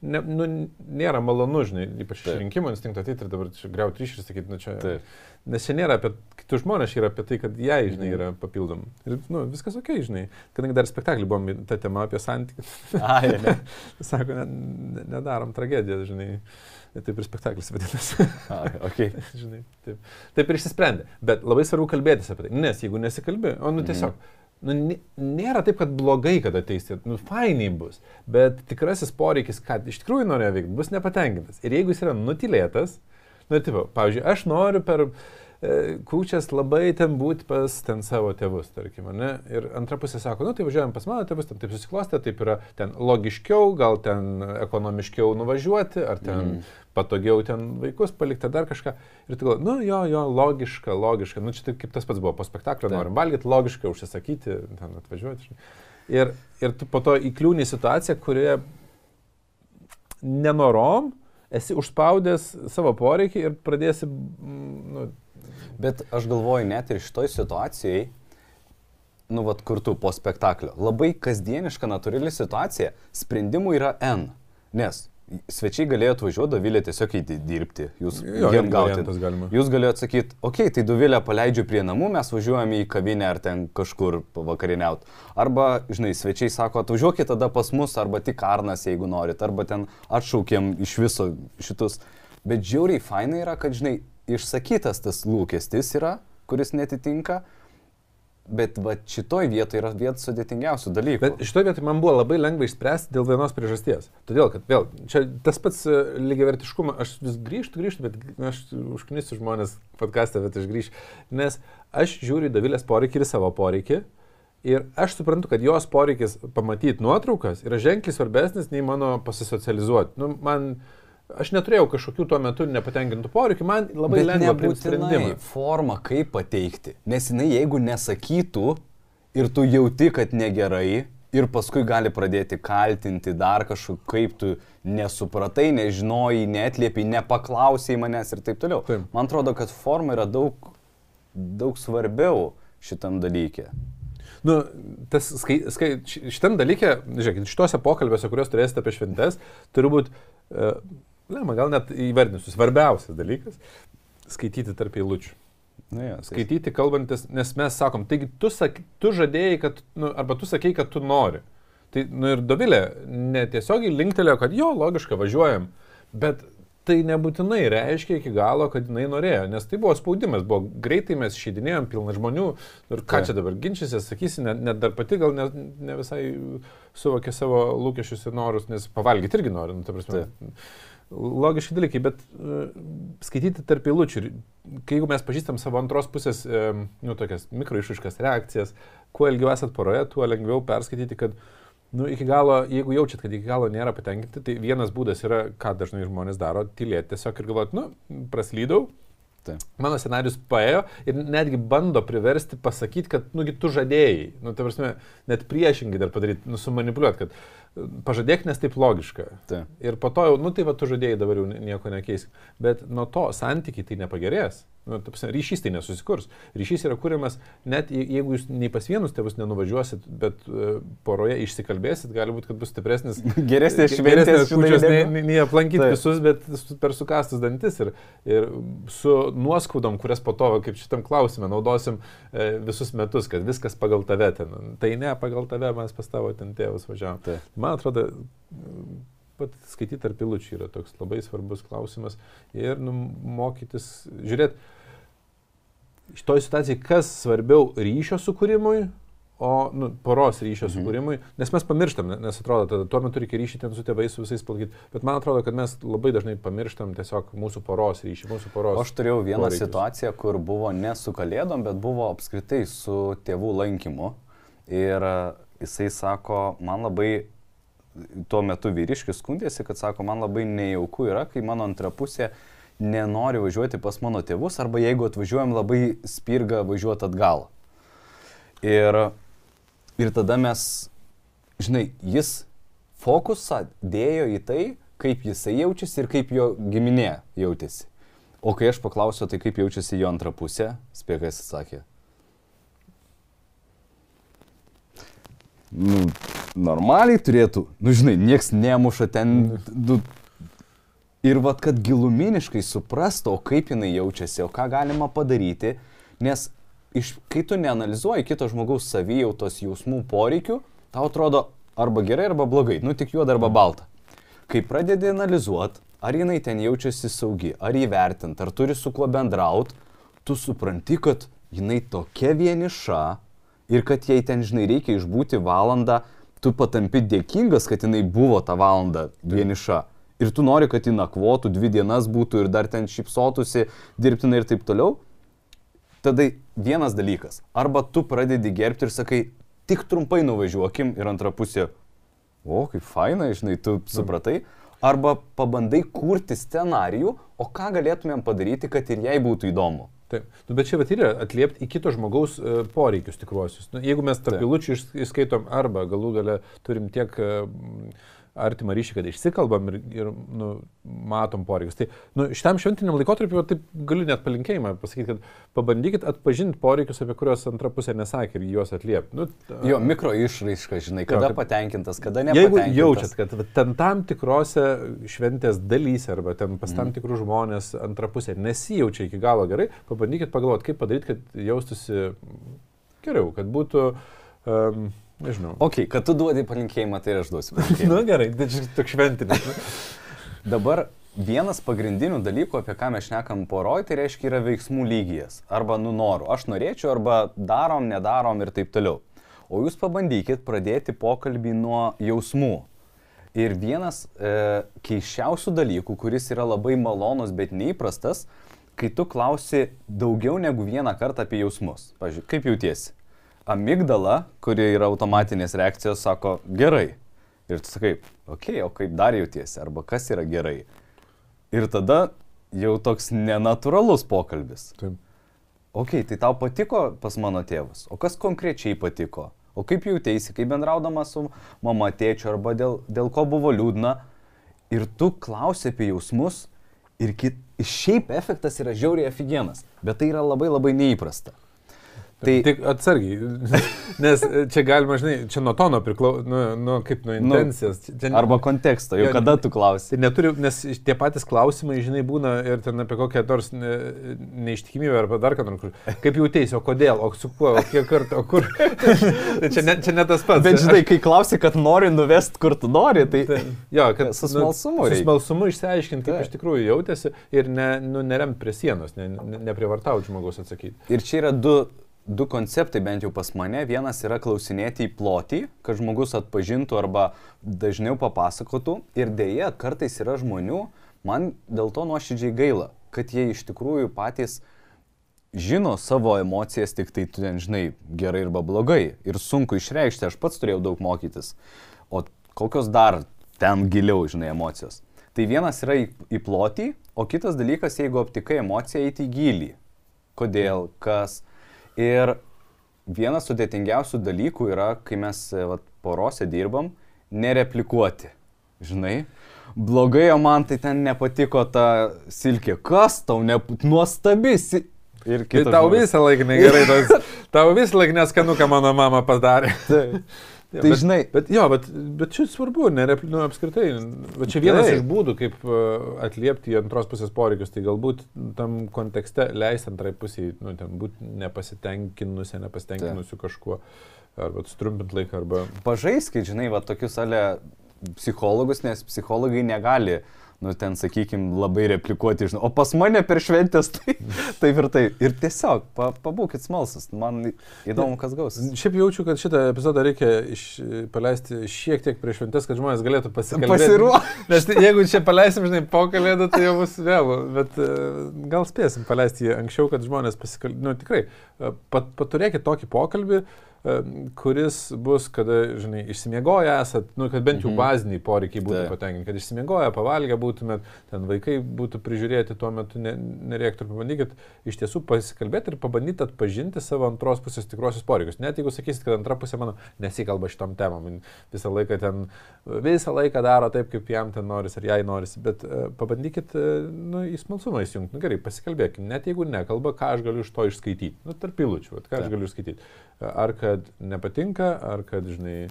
[0.02, 0.48] ne, nu,
[1.02, 4.60] nėra malonu, žinai, ypač iš rinkimų instinkto ateiti ir dabar griauti ryšį ir sakyti, nu
[4.62, 4.78] čia.
[4.82, 5.16] Taip.
[5.48, 6.12] Nes čia nėra apie
[6.42, 8.82] kitus žmonės, čia yra apie tai, kad jai, žinai, yra papildom.
[9.08, 10.26] Ir, nu, viskas ok, žinai.
[10.58, 12.74] Kadangi dar spektaklį buvom tą temą apie santykius.
[13.00, 13.56] Ai, ne.
[14.10, 16.34] Sako, ne, nedarom tragediją, žinai.
[16.98, 18.28] Taip ir spektaklis vadinasi.
[18.52, 19.00] Ai, ok.
[19.44, 20.12] žinai, taip.
[20.36, 21.08] Taip ir išsisprendė.
[21.32, 22.52] Bet labai svarbu kalbėtis apie tai.
[22.68, 24.18] Nes jeigu nesikalbė, o nu tiesiog.
[24.18, 24.34] Mm
[24.66, 28.00] nu, nėra taip, kad blogai, kad ateisite, nu, fainiai bus,
[28.30, 31.62] bet tikrasis poreikis, kad iš tikrųjų norėjo veikti, bus nepatenkintas.
[31.66, 32.98] Ir jeigu jis yra nutilėtas,
[33.52, 35.10] nu, tipo, pavyzdžiui, aš noriu per e,
[36.08, 39.32] kūčias labai ten būti pas ten savo tėvus, tarkim, ne?
[39.50, 42.60] Ir antra pusė sako, nu, tai važiuojam pas mano tėvus, ten taip susiklostė, taip yra
[42.78, 48.96] ten logiškiau, gal ten ekonomiškiau nuvažiuoti, ar ten mm patogiau ten vaikus palikti, dar kažką.
[49.30, 51.44] Ir tu galvoji, nu jo, jo, logiška, logiška.
[51.44, 55.54] Nu čia taip kaip tas pats buvo po spektaklio, norim valgyti, logiška užsisakyti, ten atvažiuoti.
[56.14, 56.34] Ir,
[56.64, 58.58] ir tu po to įkliūni situaciją, kurioje
[60.26, 61.12] nenorom
[61.54, 64.10] esi užspaudęs savo poreikį ir pradėsi...
[64.10, 65.10] Nu,
[65.82, 68.08] Bet aš galvoju, net ir šitoj situacijai,
[69.30, 74.32] nu, vad kur tu po spektaklio, labai kasdieniška, natūrali situacija, sprendimų yra N.
[74.78, 75.08] Nes
[75.52, 79.04] svečiai galėjo atvažiuoti, Dovilė tiesiog įti dirbti, jūs jo, jiem gauti.
[79.52, 83.42] Jūs galėjote sakyti, okei, okay, tai Dovilę paleidžiu prie namų, mes važiuojame į kavinę ar
[83.44, 85.10] ten kažkur vakarieniauti.
[85.36, 89.88] Arba, žinai, svečiai sako, atvažiuokit tada pas mus, arba tik Arnas, jeigu norit, arba ten
[90.08, 92.00] atšaukiam iš viso šitus.
[92.48, 96.18] Bet žiauriai fainai yra, kad, žinai, išsakytas tas lūkestis yra,
[96.48, 97.42] kuris netitinka
[98.48, 101.20] Bet va šitoj vietoje yra vienas sudėtingiausių dalykų.
[101.20, 104.08] Bet šitoj vietoje man buvo labai lengva išspręsti dėl vienos priežasties.
[104.30, 105.98] Todėl, kad vėl, čia tas pats e,
[106.30, 108.62] lygiavertiškumas, aš vis grįžtu, grįžtu, bet aš
[108.96, 111.04] užknisiu žmonės podcast'e, bet aš grįžtu.
[111.36, 111.60] Nes
[111.92, 114.00] aš žiūriu į Davilės poreikį ir savo poreikį.
[114.68, 120.16] Ir aš suprantu, kad jos poreikis pamatyti nuotraukas yra ženkliai svarbesnis nei mano pasisocializuoti.
[120.24, 120.78] Nu, man
[121.36, 125.34] aš neturėjau kažkokių tuo metu nepatenkintų poreikių, man labai Bet lengva priimti sprendimą.
[125.52, 126.96] forma, kaip pateikti.
[127.06, 128.78] Nes jinai, jeigu nesakytų
[129.38, 131.06] ir tu jauti, kad negerai,
[131.36, 134.54] ir paskui gali pradėti kaltinti dar kažkaip, kaip tu
[134.88, 138.80] nesupratai, nežinojai, netliepiai, nepaklausai manęs ir taip toliau.
[138.88, 139.04] Taip.
[139.14, 140.56] Man atrodo, kad forma yra daug,
[141.36, 143.68] daug svarbiau šitam dalykė.
[144.48, 144.62] Nu,
[145.12, 149.38] tas skai, skai, ši- šitam dalykė, žiūrėkit, šituose pokalbiuose, kuriuos turėsite apie šventes,
[149.76, 150.14] turi būti,
[150.54, 150.80] uh,
[151.30, 153.60] ne, man gal net įvardinsiu, svarbiausias dalykas-
[154.36, 155.36] skaityti tarp eilučių.
[155.92, 160.12] Nu, jo, tai- Skaityti kalbantis, nes mes sakom, taigi tu, sak, tu žadėjai, kad, nu,
[160.12, 161.40] arba tu sakei, kad tu nori.
[161.92, 165.70] Tai, nu ir Dovilė netiesiogiai linktelėjo, kad jo, logiška, važiuojam,
[166.14, 166.44] bet
[166.88, 171.36] tai nebūtinai reiškia iki galo, kad jinai norėjo, nes tai buvo spaudimas, buvo greitai mes
[171.36, 172.46] išeidinėjom, pilna žmonių
[172.96, 175.50] ir ką čia dabar ginčysi, sakysi, net, net dar pati gal ne,
[175.84, 176.22] ne visai
[176.96, 180.28] suvokė savo lūkesčius ir norus, nes pavalgyti irgi nori, nu, ta prasme.
[181.12, 182.66] Logiški dalykai, bet uh,
[183.24, 184.26] skaityti tarp eilučių,
[184.88, 188.74] kai jeigu mes pažįstam savo antros pusės, um, nu, tokias mikroišaiškas reakcijas,
[189.16, 191.38] kuo ilgiau esat poroje, tuo lengviau perskaityti, kad,
[191.96, 195.78] nu, iki galo, jeigu jaučiat, kad iki galo nėra patenkinti, tai vienas būdas yra, ką
[195.80, 197.88] dažnai žmonės daro, tylėti tiesiog ir galvoti, nu,
[198.34, 198.90] praslydau,
[199.48, 199.64] Taip.
[199.80, 204.96] mano scenarius paėjo ir netgi bando priversti pasakyti, kad, nugi, tu žadėjai, nu, ta prasme,
[205.32, 207.38] net priešingai dar padaryti, nu, sumanipuliuoti, kad
[208.08, 209.28] pažadėk, nes taip logiška.
[209.50, 209.70] Taip.
[209.84, 212.28] Ir po to jau, nu tai va, tu žadėjai dabar jau nieko nekeis.
[212.64, 214.64] Bet nuo to santykiai tai nepagerės.
[214.88, 216.30] Nu, ta prasme, ryšys tai nesusikurs.
[216.56, 217.36] Ryšys yra kūriamas,
[217.68, 222.48] net je- jeigu jūs nei pas vienus tėvus nenuvažiuosit, bet uh, poroje išsikalbėsit, gali būti,
[222.54, 223.20] kad bus stipresnis.
[223.52, 224.88] Geresnės ge- šventės, geresnės žinai, kūčios,
[225.28, 225.96] nei, aplankyti Taip.
[225.98, 226.48] visus, bet
[226.82, 227.82] per sukastus dantis.
[227.84, 227.92] Ir,
[228.30, 228.48] ir
[228.96, 232.00] su nuoskaudom, kurias po to, kaip šitam klausime, naudosim
[232.32, 234.56] e, visus metus, kad viskas pagal tave ten.
[234.80, 237.20] Tai ne, pagal tave mes pas tavo ten tėvus važiavom.
[237.28, 237.44] Taip.
[237.60, 238.08] Man atrodo,
[239.38, 242.16] pat skaityti tarp pilučių yra toks labai svarbus klausimas
[242.58, 242.94] ir nu,
[243.38, 243.86] mokytis,
[244.26, 244.56] žiūrėt,
[246.16, 248.88] šitoj situacijai, kas svarbiau ryšio sukūrimui,
[249.40, 250.74] o nu, poros ryšio Mhm.
[250.80, 254.10] sukūrimui, nes mes pamirštam, ne- nes atrodo, tada tuo metu reikia ryšį ten su tėvais,
[254.10, 258.30] su visais palaikyti, bet man atrodo, kad mes labai dažnai pamirštam tiesiog mūsų poros ryšį,
[258.32, 258.80] mūsų poros.
[258.82, 259.60] Aš turėjau vieną poreikius.
[259.68, 264.14] situaciją, kur buvo ne su kalėdom, bet buvo apskritai su tėvų lankymu.
[264.68, 267.26] Ir e, jisai sako, man labai,
[268.30, 272.32] tuo metu vyriškis skundėsi, kad sako, man labai nejauku yra, kai mano antra pusė
[272.80, 277.48] nenori važiuoti pas mano tėvus, arba jeigu atvažiuojam labai spirga važiuoti atgal.
[278.66, 278.98] Ir,
[280.02, 280.62] ir tada mes,
[281.62, 282.48] žinai, jis
[283.02, 284.64] fokusą dėjo į tai,
[285.02, 287.86] kaip jisai jaučiasi ir kaip jo giminė jautėsi.
[288.42, 291.82] O kai aš paklausiau, tai kaip jaučiasi jo antra pusė, spėkas atsakė.
[295.78, 296.06] Nu,
[296.56, 299.34] normaliai turėtų, nu žinai, nieks nemuša ten.
[299.68, 300.00] Du,
[301.28, 305.76] ir vad, kad giluminiškai suprastų, o kaip jinai jaučiasi, o ką galima padaryti,
[306.24, 306.48] nes
[306.98, 310.62] iš, kai tu neanalizuoji kito žmogaus savijautos jausmų poreikių,
[310.96, 313.88] tau atrodo arba gerai, arba blogai, nu tik juoda arba balta.
[314.48, 319.74] Kai pradedi analizuoti, ar jinai ten jaučiasi saugi, ar įvertint, ar turi su kuo bendraut,
[320.24, 323.02] tu supranti, kad jinai tokia vieniša
[323.74, 326.02] ir kad jai ten, žinai, reikia išbūti valandą,
[326.42, 329.84] tu patampi dėkingas, kad jinai buvo tą valandą vieniša.
[330.18, 333.68] Ir tu nori, kad ji nakvotų, dvi dienas būtų ir dar ten šypsotųsi,
[334.02, 334.96] dirbtinai ir taip toliau.
[336.02, 337.44] Tada vienas dalykas.
[337.54, 339.20] Arba tu pradedi gerbti ir sakai,
[339.70, 341.68] tik trumpai nuvažiuokim ir antra pusė,
[342.48, 344.40] o kaip faina, žinai, tu supratai.
[344.82, 349.90] Arba pabandai kurti scenarijų, o ką galėtumėm padaryti, kad ir jai būtų įdomu.
[350.08, 353.68] Taip, nu, bet čia vat yra atliepti į kito žmogaus uh, poreikius tikruosius.
[353.74, 354.46] Nu, jeigu mes tarp Taip.
[354.46, 357.50] pilučių išskaitom arba galų gale turim tiek uh,
[358.38, 360.50] artimą ryšį, kad išsikalbam ir, ir nu,
[360.86, 361.76] matom poreikius.
[361.80, 365.20] Tai nu, šitam šventiniam laikotarpiu taip galiu net palinkėjimą pasakyti, kad
[365.58, 369.18] pabandykit atpažinti poreikius, apie kuriuos antra pusė nesakė ir juos atliepti.
[369.20, 369.28] Nu,
[369.68, 372.78] Jo, mikro išraiška, žinai, kada Jo, kad- patenkintas, kada Jeigu nepatenkintas.
[372.78, 374.66] jaučiat, kad ten tam tikrose
[375.10, 376.78] šventės dalyse arba ten pas Mhm.
[376.78, 382.14] tam tikrus žmonės antra pusė nesijaučia iki galo gerai, pabandykit pagalvoti, kaip padaryti, kad jaustųsi
[383.04, 383.96] geriau, kad būtų,
[384.48, 384.92] um,
[385.24, 385.56] nežinau.
[385.64, 387.58] Ok, kad tu duodi palinkėjimą, tai ir aš duosiu.
[387.58, 388.04] Na palinkėjimą.
[388.08, 389.50] gerai, tai čia toks šventinis.
[390.54, 395.42] Dabar vienas pagrindinių dalykų, apie ką mes šnekam poroj, tai reiškia yra veiksmų lygijas.
[395.50, 399.02] Arba nu noriu, aš norėčiau, arba darom, nedarom ir taip toliau.
[399.50, 402.66] O jūs pabandykit pradėti pokalbį nuo jausmų.
[403.38, 408.26] Ir vienas e, keiščiausių dalykų, kuris yra labai malonus, bet neįprastas,
[408.78, 411.92] kai tu klausi daugiau negu vieną kartą apie jausmus.
[412.02, 412.97] Pavyzdžiui, kaip jautiesi?
[413.48, 416.98] Amigdala, kuri yra automatinės reakcijos, sako gerai.
[417.48, 417.94] Ir tu sakai,
[418.28, 419.56] okei, okay, o kaip dar jautiesi?
[419.64, 420.66] Arba kas yra gerai?
[421.56, 422.10] Ir tada
[422.52, 424.74] jau toks nenatūralus pokalbis.
[424.82, 425.00] Taip.
[425.78, 427.86] Ok, tai tau patiko pas mano tėvus.
[427.94, 429.30] O kas konkrečiai patiko?
[429.56, 431.28] O kaip jautėsi, kai bendraudama su
[431.64, 433.96] mama tėčiu arba dėl, dėl ko buvo liūdna.
[434.76, 436.50] Ir tu klausi apie jausmus
[437.00, 439.64] ir kit, šiaip efektas yra žiauriai afigienas.
[439.80, 441.32] Bet tai yra labai labai neįprasta.
[442.18, 443.18] Tai tik atsargiai,
[444.04, 447.84] nes čia galima, žinai, čia nuo tono priklauso, nu, nu, kaip nuo intencijos.
[447.86, 449.92] Čia, arba konteksto, jau kada tu klausi.
[449.92, 453.76] Tai neturiu, nes tie patys klausimai, žinai, būna ir ten apie kokią nors ne,
[454.50, 455.78] neištikimybę arba dar ką nors.
[456.02, 458.50] Kaip jautėsi, o kodėl, o su kuo, o kiek kartų, o kur.
[459.44, 460.42] tai čia ne, čia ne tas pats.
[460.50, 463.28] Bet žinai, kai klausi, kad nori nuvest, kur tu nori, tai...
[463.30, 464.88] tai jo, kad su smalsumu.
[464.88, 466.26] Nu, su smalsumu išsiaiškinti, kaip tai.
[466.26, 470.80] iš tikrųjų jautėsi ir ne, nu, neremt prie sienos, ne, ne, neprivartauti žmogus atsakyti.
[470.90, 471.60] Ir čia yra du
[472.08, 473.62] du konceptai bent jau pas mane.
[473.68, 477.10] Vienas yra klausinėti į plotį, kad žmogus atpažintų arba
[477.44, 478.80] dažniau papasakotų.
[478.98, 480.66] Ir dėja, kartais yra žmonių,
[481.08, 484.40] man dėl to nuoširdžiai gaila, kad jie iš tikrųjų patys
[485.38, 488.96] žino savo emocijas, tik tai tu ten žinai gerai arba blogai.
[489.06, 491.36] Ir sunku išreikšti, aš pats turėjau daug mokytis.
[491.92, 492.06] O
[492.38, 493.04] kokios dar
[493.42, 494.82] ten giliau, žinai, emocijos.
[495.18, 499.50] Tai vienas yra į, į plotį, o kitas dalykas, jeigu aptikai emociją, eiti į gilį.
[500.18, 501.20] Kodėl, kas,
[501.78, 502.16] Ir
[502.88, 506.72] vienas sudėtingiausių dalykų yra, kai mes e, vat, porose dirbam,
[507.12, 508.10] nereplikuoti.
[508.66, 508.96] Žinai,
[509.54, 511.68] blogai, o man tai ten nepatiko ta
[512.10, 512.58] silkė.
[512.66, 513.38] Kas tau ne...
[513.64, 514.74] nuostabi silkė?
[515.08, 516.82] Ir tai tau visą laiką negerai,
[517.36, 519.54] tau visą laiką neskanu, ką mano mama padarė.
[519.70, 520.02] Tai.
[520.48, 521.00] Tai bet, žinai.
[521.12, 521.66] Bet jo, bet,
[522.00, 523.66] bet čia svarbu, nerepli, nu, apskritai.
[524.16, 524.78] Bet čia vienas tai.
[524.78, 525.62] iš būdų, kaip e,
[526.08, 528.06] atliepti antros pusės poreikius, tai galbūt
[528.38, 533.60] tam kontekste leisti antrai pusiai, nu, ten būti nepasitenkinusi, nepasitenkinusi kažkuo,
[534.16, 535.44] arba trumpinti laiką, arba...
[535.68, 537.26] Pažaiskit, žinai, va tokius ale
[538.00, 543.18] psichologus, nes psichologai negali uh, nu ten, sakykime, labai replikuoti, žinau, o pas mane per
[543.24, 543.96] šventės tai
[544.42, 545.00] taip ir taip.
[545.02, 547.24] Ir tiesiog, pa, pabūkit smalsus, man
[547.66, 548.52] įdomu, kas gausis.
[548.60, 550.44] Šiaip jaučiu, kad šitą epizodą reikia iš,
[550.94, 553.66] paleisti šiek tiek prieš šventės, kad žmonės galėtų pasikalbėti.
[553.66, 554.28] Pasiruošti.
[554.30, 557.72] Nes tai, jeigu čia paleisim, žinai, po kalėdų, tai jau bus vėlu, bet e,
[558.30, 560.68] gal spėsim paleisti jį anksčiau, kad žmonės pasikalbėtų.
[560.70, 561.08] Nu, tikrai,
[561.42, 563.26] e, pat, paturėkit tokį pokalbį,
[564.16, 567.58] kuris bus, kada, žinai, išsimiegoję esat, nu, kad bent jau mhm.
[567.60, 568.70] baziniai poreikiai būtų tai.
[568.72, 572.94] patenkinti, kad išsimiegoję, pavalgę būtumėt, ten vaikai būtų prižiūrėti tuo metu, ne,
[573.34, 574.14] nereiktų ir pabandykit
[574.48, 578.20] iš tiesų pasikalbėti ir pabandyti atpažinti savo antros pusės tikrosius poreikius.
[578.24, 580.88] Net jeigu sakysit, kad antra pusė mano nesikalba šitom temam,
[581.34, 582.08] visą laiką ten,
[582.46, 586.68] visą laiką daro taip, kaip jam ten noris ar jai noris, bet uh, pabandykit, uh,
[586.68, 590.48] nu, į smalsumą įsijungti, nu gerai, pasikalbėkime, net jeigu nekalba, ką aš galiu iš to
[590.52, 592.72] išskaityti, nu, tarp pilučių, ką aš galiu išskaityti.
[592.98, 595.48] Ar kad nepatinka, ar kad, žinai,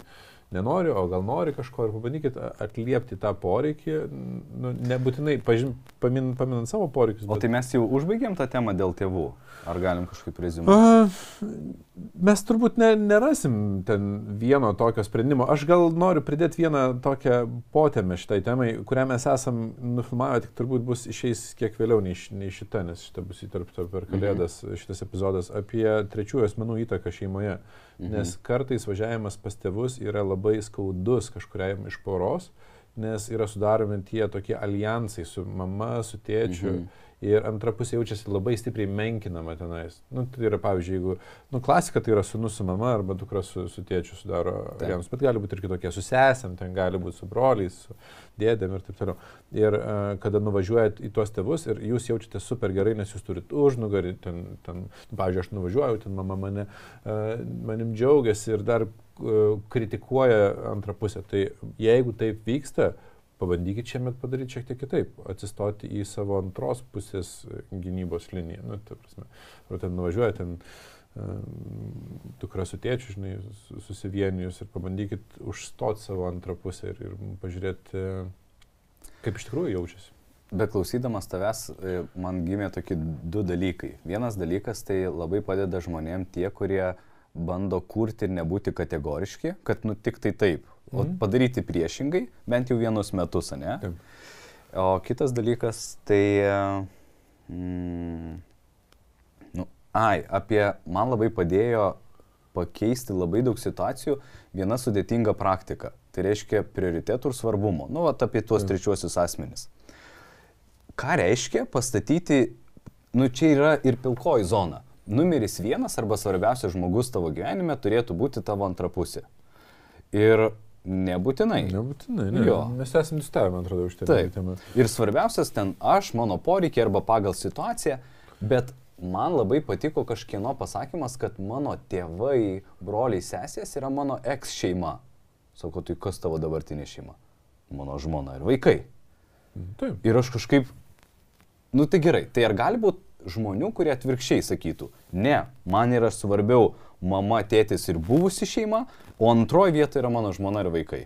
[0.54, 3.96] nenori, o gal nori kažko ir pabandykit atliepti tą poreikį,
[4.62, 7.26] nu, nebūtinai pažin, pamin, paminant savo poreikius.
[7.26, 7.34] Bet...
[7.36, 9.26] O tai mes jau užbaigėm tą temą dėl tėvų.
[9.66, 11.10] Ar galim kažkaip rezumuoti?
[11.96, 13.54] Mes turbūt ne, nerasim
[13.88, 14.08] ten
[14.40, 15.46] vieno tokio sprendimo.
[15.48, 17.38] Aš gal noriu pridėti vieną tokią
[17.72, 19.62] potėmę šitai temai, kurią mes esam
[19.96, 24.04] nufilmavę, tik turbūt bus išeis kiek vėliau nei, nei šita, nes šita bus įtarpta per
[24.04, 24.12] mhm.
[24.12, 24.82] kalėdas, mhm.
[24.82, 27.56] šitas epizodas apie trečiųjų asmenų įtaką šeimoje.
[27.96, 28.12] Mhm.
[28.12, 32.50] Nes kartais važiavimas pas tėvus yra labai skaudus kažkuriam iš poros,
[33.00, 36.76] nes yra sudaromi tie tokie alijansai su mama, su tėčiu.
[36.76, 39.96] Mhm ir antra pusė jaučiasi labai stipriai menkinama tenais.
[40.12, 41.14] Nu, tai yra, pavyzdžiui, jeigu,
[41.54, 45.24] nu, klasika tai yra sunus su mama arba dukra su, su tėčiu sudaro alijansus, bet
[45.24, 47.96] gali būti ir kitokie, su sesėm, ten gali būti su broliais, su
[48.40, 49.16] dėdėm ir taip toliau.
[49.56, 53.56] Ir uh, kada nuvažiuojat į tuos tėvus ir jūs jaučiate super gerai, nes jūs turite
[53.56, 57.32] užnugarį, ten, ten nu, pavyzdžiui, aš nuvažiuoju, ten mama mane, uh,
[57.64, 61.24] manim džiaugiasi ir dar uh, kritikuoja antrą pusę.
[61.24, 61.48] Tai
[61.80, 63.05] jeigu taip vyksta, uh,
[63.40, 67.38] pabandykit šiemet padaryti šiek tiek kitaip, atsistoti į savo antros pusės
[67.70, 68.64] gynybos liniją.
[68.66, 69.26] Nu, ta prasme,
[69.70, 70.56] ar ten nuvažiuoja ten
[72.40, 73.36] dukra su tėčiu, žinai,
[73.86, 78.02] susivienijus ir pabandykit užstoti savo antrą pusę ir, ir pažiūrėti,
[79.24, 80.12] kaip iš tikrųjų jaučiasi.
[80.56, 83.96] Beklausydamas tavęs, e, man gimė tokie du dalykai.
[84.06, 86.92] Vienas dalykas tai labai padeda žmonėm tie, kurie
[87.36, 91.18] bando kurti ir nebūti kategoriški, kad nu tik tai taip, o mhm.
[91.20, 93.78] padaryti priešingai, bent jau vienus metus, ne?
[93.82, 94.02] Taip.
[94.76, 96.22] O kitas dalykas, tai...
[97.48, 98.40] Mm,
[99.56, 101.94] nu, ai, apie man labai padėjo
[102.56, 104.18] pakeisti labai daug situacijų
[104.56, 105.92] viena sudėtinga praktika.
[106.12, 107.88] Tai reiškia prioritetų ir svarbumo.
[107.92, 109.68] Nu, vat apie tuos trečiuosius asmenis.
[110.96, 112.56] Ką reiškia pastatyti,
[113.16, 114.80] nu čia yra ir pilkoji zona.
[115.06, 119.22] Numeris vienas arba svarbiausias žmogus tavo gyvenime turėtų būti tavo antra pusė.
[120.14, 120.50] Ir
[120.86, 121.64] Nebūtinai.
[121.74, 122.42] Nebūtinai, ne.
[122.46, 122.60] Jo.
[122.78, 124.06] Mes esame nustavę, man atrodo, už tai.
[124.06, 124.36] Taip.
[124.78, 127.96] Ir svarbiausias ten aš, mano poreikiai arba pagal situaciją,
[128.38, 128.70] bet
[129.02, 135.00] man labai patiko kažkieno pasakymas, kad mano tėvai, broliai, sesės yra mano eks šeima.
[135.58, 137.16] Sako, tai kas tavo dabartinė šeima?
[137.74, 138.76] Mano žmona ir vaikai.
[139.80, 139.98] Taip.
[140.06, 140.70] Ir aš kažkaip,
[141.74, 146.74] nu tai gerai, tai ar gali būti žmonių, kurie atvirkščiai sakytų, ne, man yra svarbiau
[147.00, 148.84] mama, tėtis ir buvusi šeima,
[149.18, 151.04] o antroji vieta yra mano žmona ir vaikai.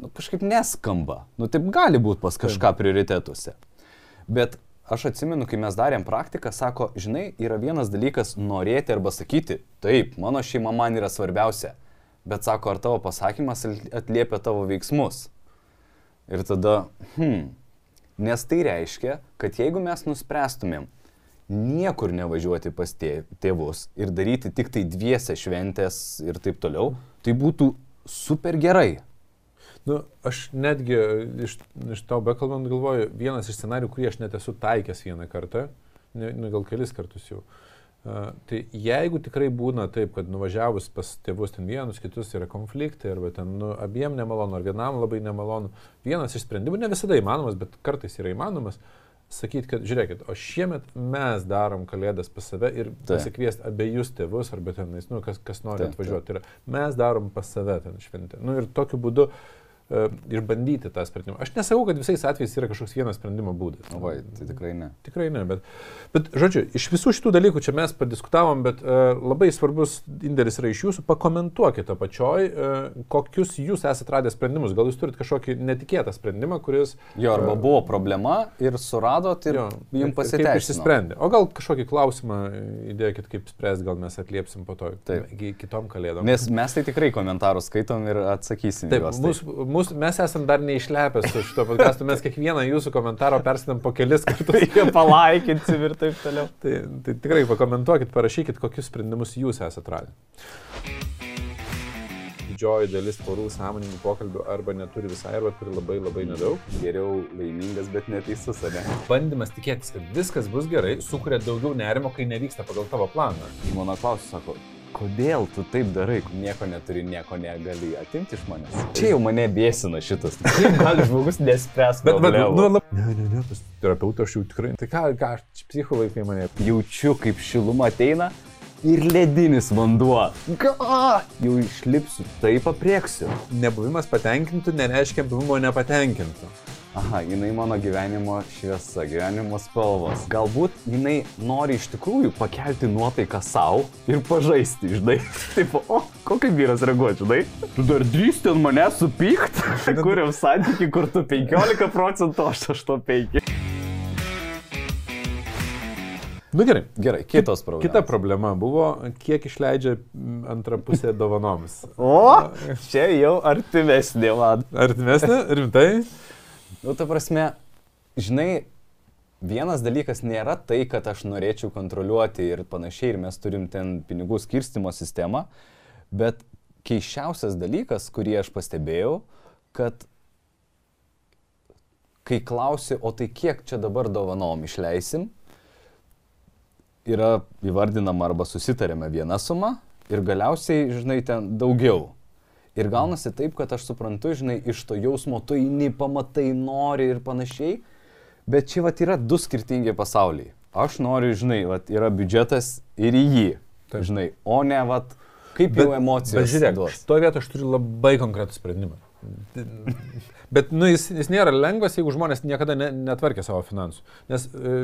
[0.00, 1.24] Nu, kažkaip neskamba.
[1.36, 3.52] Nu, taip gali būti pas kažką prioritetuose.
[4.30, 4.56] Bet
[4.88, 10.16] aš atsimenu, kai mes darėm praktiką, sako, žinai, yra vienas dalykas norėti arba sakyti, taip,
[10.20, 11.74] mano šeima man yra svarbiausia.
[12.24, 15.28] Bet sako, ar tavo pasakymas atliepia tavo veiksmus?
[16.30, 16.74] Ir tada,
[17.16, 17.50] hmm,
[18.22, 20.88] nes tai reiškia, kad jeigu mes nuspręstumėm
[21.50, 26.94] niekur nevažiuoti pas tė- tėvus ir daryti tik tai dviese šventės ir taip toliau,
[27.26, 27.72] tai būtų
[28.08, 29.00] super gerai.
[29.88, 30.96] Nu, aš netgi
[31.46, 31.56] iš,
[31.96, 35.68] iš tau bekalbant galvoju, vienas iš scenarių, kurį aš net esu taikęs vieną kartą,
[36.14, 37.40] ne, nu, gal kelis kartus jau.
[37.40, 43.10] Uh, tai jeigu tikrai būna taip, kad nuvažiavus pas tėvus ten vienus, kitus yra konfliktai,
[43.12, 45.68] arba ten nu, abiem nemalonu, ar vienam labai nemalonu,
[46.06, 48.80] vienas iš sprendimų, ne visada įmanomas, bet kartais yra įmanomas,
[49.30, 54.74] sakyti, kad žiūrėkit, o šiemet mes darom kalėdas pas save ir pasikviesti abiejus tėvus, arba
[54.76, 56.26] ten, nu, kas, kas nori Taip, atvažiuoti.
[56.26, 56.44] Tai yra,
[56.76, 58.42] mes darom pas save ten šventę.
[58.42, 59.59] Nu, ir tokiu būdu uh,
[60.30, 61.36] išbandyti tą sprendimą.
[61.42, 63.88] Aš nesakau, kad visais atvejais yra kažkoks vienas sprendimo būdas.
[63.96, 64.90] O vai, tai tikrai ne.
[65.06, 65.64] Tikrai ne, bet,
[66.14, 70.70] bet, žodžiu, iš visų šitų dalykų čia mes padiskutavom, bet uh, labai svarbus indėlis yra
[70.72, 71.04] iš jūsų.
[71.10, 74.74] Pakomentuokite apačioj, uh, kokius jūs esate radę sprendimus.
[74.78, 76.94] Gal jūs turite kažkokį netikėtą sprendimą, kuris...
[77.20, 80.56] Jo, arba buvo problema ir suradot ir Jo, jums ir- ir pasiteisino.
[80.62, 81.18] išsisprendė.
[81.18, 82.38] O gal kažkokį klausimą
[82.94, 85.26] įdėkit, kaip spręs, gal mes atliepsim po to Taip.
[85.60, 86.24] kitom kalėdom.
[86.26, 88.90] Nes mes tai tikrai komentarus skaitom ir atsakysim.
[88.92, 89.42] Taip, juos, mus,
[89.80, 94.26] mus, mes esam dar neišlepę su šito podcastu, mes kiekvieną jūsų komentarą persitam po kelis
[94.28, 94.58] kartus.
[94.60, 96.50] Reikia palaikinti ir taip toliau.
[96.62, 100.12] Tai, tai tikrai pakomentuokit, parašykit, kokius sprendimus jūs esate radę.
[102.50, 106.60] Didžioji dalis porų sąmoningų pokalbių arba neturi visai, arba turi labai labai nedaug.
[106.82, 108.82] Geriau laimingas, bet neteisus, ar ne?
[109.08, 113.48] Bandymas tikėtis, kad viskas bus gerai, sukuria daugiau nerimo, kai nevyksta pagal tavo planą.
[113.70, 114.58] Žmona klausia, sako,
[114.94, 118.76] kodėl tu taip darai, nieko neturi, nieko negali atimti iš manęs.
[118.98, 120.38] Čia jau mane bėsina šitas.
[120.58, 122.92] Kaip gali žmogus nespręs Bet, bet, nu, lab...
[122.94, 124.74] Ne, ne, ne, pas terapeutą aš jau tikrai.
[124.80, 125.32] Tai ką, ką,
[125.70, 126.48] psicho vaikai mane.
[126.66, 128.30] Jaučiu, kaip šiluma ateina
[128.86, 130.30] ir ledinis vanduo.
[130.60, 130.74] Ką?
[131.44, 133.30] Jau išlipsiu, taip aprieksiu.
[133.62, 136.52] Nebuvimas patenkintų nereiškia buvimo nepatenkintų.
[136.94, 140.24] Aha, jinai mano gyvenimo šviesa, gyvenimo spalvos.
[140.26, 145.20] Galbūt jinai nori iš tikrųjų pakelti nuotaiką savo ir pažaisti, žinai.
[145.54, 147.44] Taip, o, kokį vyras reaguoja, žinai?
[147.76, 149.60] Tu dar drįsti ant mane supykt?
[150.02, 153.38] Kuriam santyki, kur tu 15 procentų, aš 8,5.
[156.50, 156.82] Nu gerai.
[156.98, 157.84] Gerai, kitos problemos.
[157.86, 158.88] Kita problema buvo,
[159.22, 159.94] kiek išleidžia
[160.50, 161.84] antrą pusę dovanoms.
[161.94, 162.50] O,
[162.90, 164.66] čia jau artimesnė man.
[164.74, 165.86] Artimesnė, rimtai?
[166.80, 167.50] Nu, ta prasme,
[168.16, 168.62] žinai,
[169.44, 174.38] vienas dalykas nėra tai, kad aš norėčiau kontroliuoti ir panašiai, ir mes turim ten pinigų
[174.40, 175.42] skirstimo sistemą,
[176.08, 176.40] bet
[176.88, 179.18] keiščiausias dalykas, kurį aš pastebėjau,
[179.76, 180.06] kad
[182.24, 185.28] kai klausi, o tai kiek čia dabar dovanom išleisim,
[187.04, 189.74] yra įvardinama arba susitarėme viena suma
[190.08, 192.14] ir galiausiai, žinai, ten daugiau.
[192.78, 197.18] Ir gaunasi taip, kad aš suprantu, žinai, iš to jausmo tu eini, pamatai, nori ir
[197.24, 197.80] panašiai,
[198.50, 200.52] bet čia vat yra du skirtingi pasauliai.
[200.70, 203.48] Aš noriu, žinai, vat yra biudžetas ir į jį,
[203.90, 204.04] Taip.
[204.06, 205.16] žinai, o ne, vat,
[205.56, 206.94] kaip jau emocijos Bet žiūrėk, duos.
[206.94, 209.00] šitoje vietoje aš turiu labai konkretų sprendimą.
[210.50, 214.02] Bet nu, jis, jis nėra lengvas, jeigu žmonės niekada ne, netvarkė savo finansų.
[214.32, 214.76] Nes e,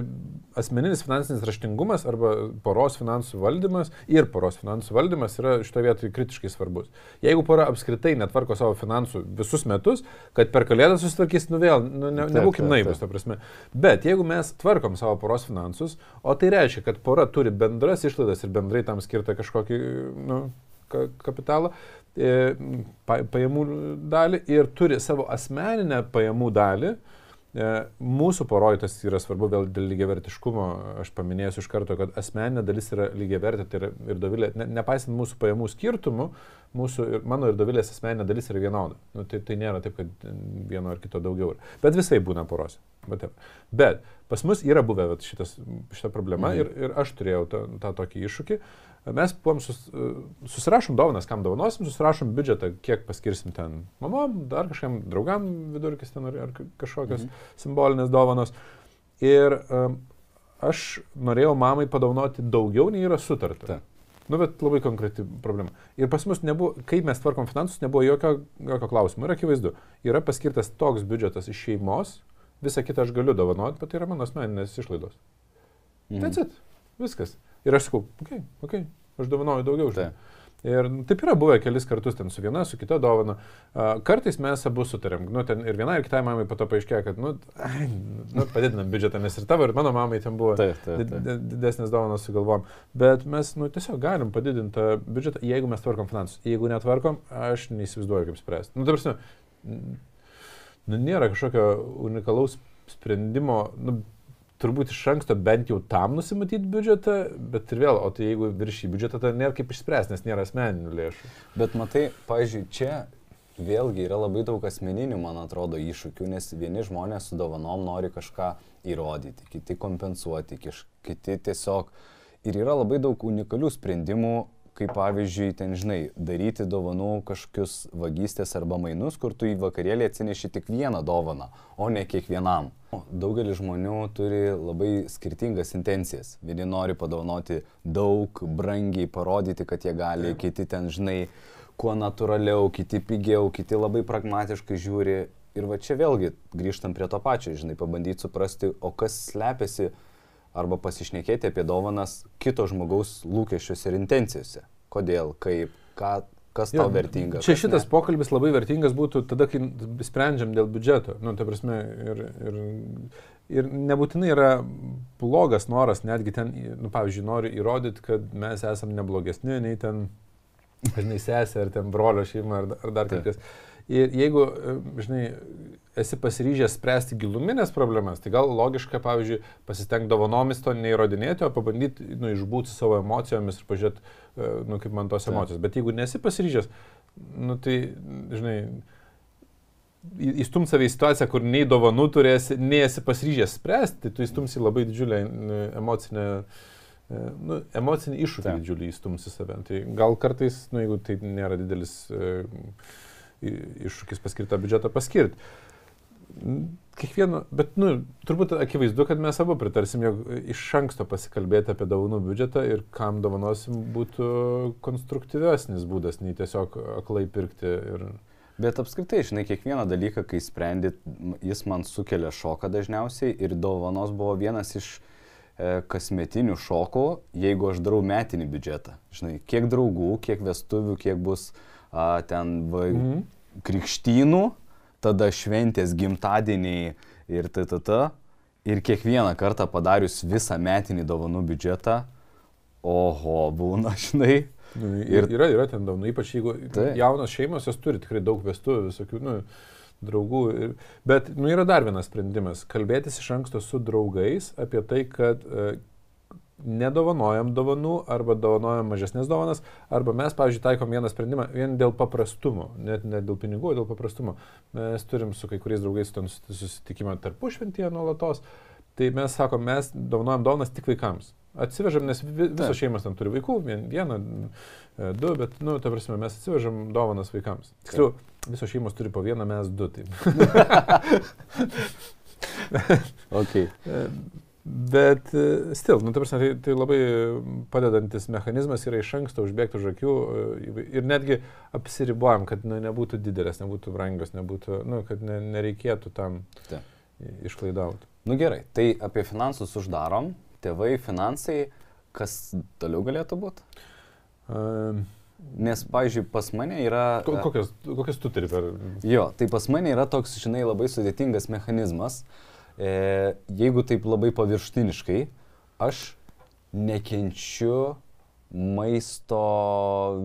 [0.58, 2.32] asmeninis finansinis raštingumas arba
[2.64, 6.90] poros finansų valdymas ir poros finansų valdymas yra šitoje vietoje kritiškai svarbus.
[7.24, 10.04] Jeigu pora apskritai netvarko savo finansų visus metus,
[10.36, 13.40] kad per kalėdą susitvarkys, nu vėl, nu, ne, nebūkim naivus, ta prasme.
[13.74, 18.44] Bet jeigu mes tvarkom savo poros finansus, o tai reiškia, kad pora turi bendras išlaidas
[18.44, 19.82] ir bendrai tam skirtą kažkokį
[20.28, 20.40] nu,
[20.92, 21.72] ka- kapitalą,
[23.06, 23.66] pajamų
[24.12, 26.96] dalį ir turi savo asmeninę pajamų dalį.
[27.56, 27.68] E,
[28.04, 30.64] Mūsų poroj tas yra svarbu vėl dėl lygiavertiškumo.
[31.00, 34.50] Aš paminėsiu iš karto, kad asmeninė dalis yra lygiavertė tai yra ir dovilė.
[34.60, 36.26] Ne, nepaisant mūsų pajamų skirtumų,
[36.76, 38.98] mūsų ir mano ir dovilės asmeninė dalis yra vienoda.
[39.16, 40.28] Nu, tai, tai nėra taip, kad
[40.68, 41.54] vieno ar kito daugiau.
[41.54, 41.72] yra.
[41.86, 42.76] Bet visai būna porose.
[43.06, 43.32] whatever.
[43.70, 45.56] Bet pas mus yra buvę šitas,
[45.94, 46.58] šita problema Mhm.
[46.58, 48.58] ir, ir aš turėjau tą, tą tokį iššūkį.
[49.14, 49.84] Mes buvom sus,
[50.50, 55.44] susirašom dovanas, kam dovanosim, susirašom biudžetą, kiek paskirsim ten mamom, dar kažkam draugam
[55.76, 57.30] vidurkis ten ar, ar kažkokios Mhm.
[57.56, 58.52] simbolinės dovanos.
[59.22, 60.00] Ir um,
[60.60, 63.66] aš norėjau mamai padovanoti daugiau, nei yra sutarta.
[63.66, 63.82] Taip.
[64.28, 65.70] Nu, bet labai konkreti problema.
[65.96, 69.28] Ir pas mus nebuvo, kai mes tvarkom finansus, nebuvo jokio, jokio klausimo.
[69.28, 69.70] Ir akivaizdu,
[70.02, 72.22] yra paskirtas toks biudžetas iš šeimos,
[72.60, 75.14] visą kitą aš galiu dovanoti, bet tai yra mano asmeninės išlaidos.
[76.10, 76.20] Mhm.
[76.24, 76.50] That's it.
[76.98, 77.36] Viskas.
[77.66, 79.90] Ir aš sakau, okei, okay, okei, okay, aš dovanoju daugiau.
[79.92, 80.10] žinai.
[80.14, 80.32] Taip.
[80.66, 83.36] Ir nu, taip yra buvę kelis kartus ten su viena, su kita dovana.
[84.08, 87.20] Kartais mes abu sutarėm, nu, ten ir viena, ir kitai mamai po to paaiškėjo, kad,
[87.22, 87.86] nu, ai,
[88.34, 91.22] nu padidinam biudžetą, nes ir tavo, ir mano mamai ten buvo Taip, taip, taip.
[91.28, 92.64] did- didesnės dovanos sugalvom.
[92.98, 96.40] Bet mes, nu, tiesiog galim padidinti tą biudžetą, jeigu mes tvarkom finansus.
[96.48, 98.74] Jeigu netvarkom, aš neįsivaizduoju, kaip spręsti.
[98.80, 99.20] Nu, dabar,
[100.86, 101.68] nu, nėra kažkokio
[102.08, 102.58] unikalaus
[102.90, 104.00] sprendimo, nu,
[104.66, 107.16] turbūt iš anksto bent jau tam nusimatyti biudžetą,
[107.54, 110.46] bet ir vėl, o tai jeigu virš į biudžetą, tai nėra kaip išspręsti, nes nėra
[110.46, 111.30] asmeninių lėšų.
[111.60, 113.04] Bet matai, pažiūrėjau, čia
[113.56, 118.52] vėlgi yra labai daug asmeninių, man atrodo, iššūkių, nes vieni žmonės su dovanom nori kažką
[118.86, 121.94] įrodyti, kiti kompensuoti, kiti tiesiog.
[122.46, 124.34] Ir yra labai daug unikalių sprendimų,
[124.76, 130.50] kaip pavyzdžiui, ten, žinai, daryti dovanų kažkokius vagystės arba mainus, kur tu į vakarėlį atsineši
[130.58, 131.48] tik vieną dovaną,
[131.80, 132.72] o ne kiekvienam.
[133.10, 136.36] Daugelis žmonių turi labai skirtingas intencijas.
[136.44, 141.26] Vieni nori padovanoti daug, brangiai, parodyti, kad jie gali, kiti ten, žinai,
[141.80, 145.16] kuo natūraliau, kiti pigiau, kiti labai pragmatiškai žiūri.
[145.56, 149.90] Ir va čia vėlgi grįžtam prie to pačio, žinai, pabandyti suprasti, o kas slepiasi
[150.56, 154.64] arba pasišnekėti apie dovanas kito žmogaus lūkesčiuose ir intencijose.
[154.92, 156.14] Kodėl, kaip, ką,
[156.56, 157.42] kas tau vertinga.
[157.44, 157.90] Čia šitas ne.
[157.92, 159.60] pokalbis labai vertingas būtų tada, kai
[160.06, 161.18] sprendžiam dėl biudžeto.
[161.24, 162.60] Nu, ta prasme, ir, ir,
[163.60, 164.50] ir nebūtinai yra
[165.20, 170.06] blogas noras, netgi ten, nu, pavyzdžiui, nori įrodyti, kad mes esam neblogesni nei ten,
[170.96, 173.40] žinai, sesė ar ten brolio šeima ar, ar dar kažkas.
[173.88, 174.72] Ir jeigu, e,
[175.04, 175.24] žinai,
[175.96, 182.04] esi pasiryžęs spręsti giluminės problemas, tai gal logiška, pavyzdžiui, pasistengti dovanomis to neįrodinėti, o pabandyti
[182.18, 184.02] nu, išbūti savo emocijomis ir pažiūrėti,
[184.36, 185.62] e, nu, kaip man tos emocijos.
[185.62, 186.68] Bet jeigu nesi pasiryžęs,
[187.38, 187.76] nu, tai,
[188.34, 188.56] žinai,
[190.18, 194.26] į- įstums save į situaciją, kur nei dovanų turėsi, nei esi pasiryžęs spręsti, tai tu
[194.26, 196.26] įstumsi labai didžiulę nu, emocinę,
[197.08, 198.60] e, nu, emocinį iššūkį Taip.
[198.60, 199.62] didžiulį įstumsi save.
[199.70, 202.72] Tai gal kartais, nu, jeigu tai nėra didelis e, i-
[203.42, 205.38] iššūkis paskirtą biudžetą paskirti.
[206.96, 207.90] Kiekvieno, bet, nu,
[208.28, 213.20] turbūt akivaizdu, kad mes abu pritarsim, jog iš anksto pasikalbėti apie dovanų biudžetą ir kam
[213.24, 214.28] dovanosim būtų
[214.84, 217.72] konstruktyvesnis būdas, nei tiesiog aklai pirkti.
[217.92, 218.06] Ir...
[218.60, 220.94] Bet apskritai, žinai, kiekvieną dalyką, kai sprendi,
[221.44, 227.84] jis man sukelia šoką dažniausiai ir dovanos buvo vienas iš e, kasmetinių šokų, jeigu aš
[227.84, 228.96] darau metinį biudžetą.
[229.20, 231.75] Žinai, kiek draugų, kiek vestuvių, kiek bus a,
[232.26, 233.22] ten va, Mhm.
[233.64, 234.52] krikštynų,
[235.00, 236.94] tada šventės gimtadieniai
[237.28, 238.10] ir tt.
[238.66, 242.04] Ir kiekvieną kartą padarius visą metinį dovanų biudžetą,
[242.82, 244.46] oho, būna, žinai.
[244.76, 246.96] Nu, Ir- yra, yra ten daug, nu, ypač jeigu Taip.
[246.98, 249.36] jaunos šeimos, jos turi tikrai daug vestuvių, visokių, nu,
[250.04, 250.40] draugų.
[250.66, 250.74] Ir,
[251.08, 255.78] bet, nu, yra dar vienas sprendimas- kalbėtis iš anksto su draugais apie tai, kad e,
[256.66, 262.72] nedovanojam dovanų arba dovanojam mažesnės dovanas, arba mes, pavyzdžiui, taikom vieną sprendimą vien dėl paprastumo,
[262.78, 264.36] net ne dėl pinigų, dėl paprastumo.
[264.76, 268.42] Mes turim su kai kuriais draugais ten susitikimą tarpušventyje nuolatos.
[268.96, 271.34] Tai mes sakom, mes dovanojam dovanas tik vaikams.
[271.56, 274.16] Atsivežam, nes vi- visos šeimos ten turi vaikų, vien, vieną,
[274.98, 277.72] e, du, bet, nu, ta prasme, mes atsivežam dovanas vaikams.
[277.84, 278.14] Tiksliau,
[278.48, 279.88] visos šeimos turi po vieną, mes du.
[279.88, 280.08] Taip.
[283.32, 283.68] Okay.
[284.66, 286.98] E, Bet e, stil, nu, ta prasme, tai, tai labai
[287.70, 291.36] padedantis mechanizmas yra iš anksto užbėgti už akių e, ir netgi
[291.76, 296.88] apsiribuojam, kad nu, nebūtų didelės, nebūtų brangios, nebūtų, nu, kad ne, nereikėtų tam Taip.
[297.46, 298.10] išlaidauti.
[298.26, 300.32] Nu gerai, tai apie finansus uždarom.
[300.66, 301.68] Tėvai, finansai,
[302.16, 302.34] kas
[302.82, 303.68] toliau galėtų būti?
[304.50, 305.04] Um,
[305.62, 307.20] Nes, pavyzdžiui, pas mane yra...
[307.22, 308.70] ko- kokias, kokias tu turi per...
[309.06, 312.22] Jo, tai pas mane yra toks, žinai, labai sudėtingas mechanizmas.
[312.24, 312.45] E,
[312.78, 315.20] jeigu taip labai paviršutiniškai,
[315.82, 316.02] aš
[316.76, 317.96] nekenčiu
[318.52, 319.42] maisto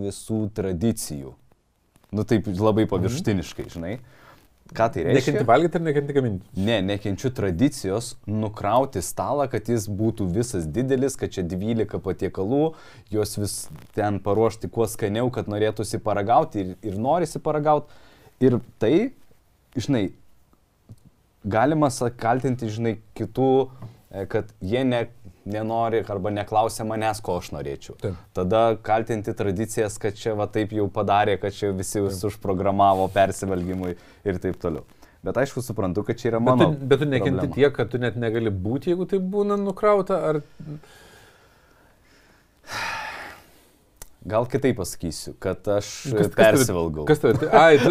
[0.02, 1.36] visų tradicijų.
[2.12, 3.96] Nu taip labai paviršutiniškai, žinai.
[4.72, 5.34] Ką tai reiškia?
[5.34, 6.62] Nekenti valgyti ar nekenti gaminti?
[6.64, 12.62] Ne, nekenčiu tradicijos nukrauti stalą, kad jis būtų visas didelis, kad čia 12 patiekalų,
[13.12, 13.56] juos vis
[13.98, 17.92] ten paruošti kuo skaniau, kad norėtųsi paragauti ir, ir norisi paragauti.
[18.42, 19.12] Ir tai,
[19.76, 20.06] žinai,
[21.44, 23.50] galima kaltinti, žinai, kitų,
[24.12, 25.08] e, kad jie ne,
[25.46, 27.98] nenori arba neklausia manęs, ko aš norėčiau.
[28.02, 28.18] Taip.
[28.38, 34.42] Tada kaltinti tradicijas, kad čia va taip jau padarė, kad čia visi užprogramavo persivalgymui ir
[34.44, 34.86] taip toliau.
[35.22, 36.72] Bet aišku, suprantu, kad čia yra Bet mano.
[36.74, 37.56] tu, bet tu nekenti problema.
[37.56, 40.42] tiek, kad tu net negali būti, jeigu tai būna nukrauta, ar...
[44.22, 47.08] Gal kitaip pasakysiu, kad aš Kas- kas persivalgau.
[47.10, 47.48] Kas tave?
[47.58, 47.90] Ai, tu,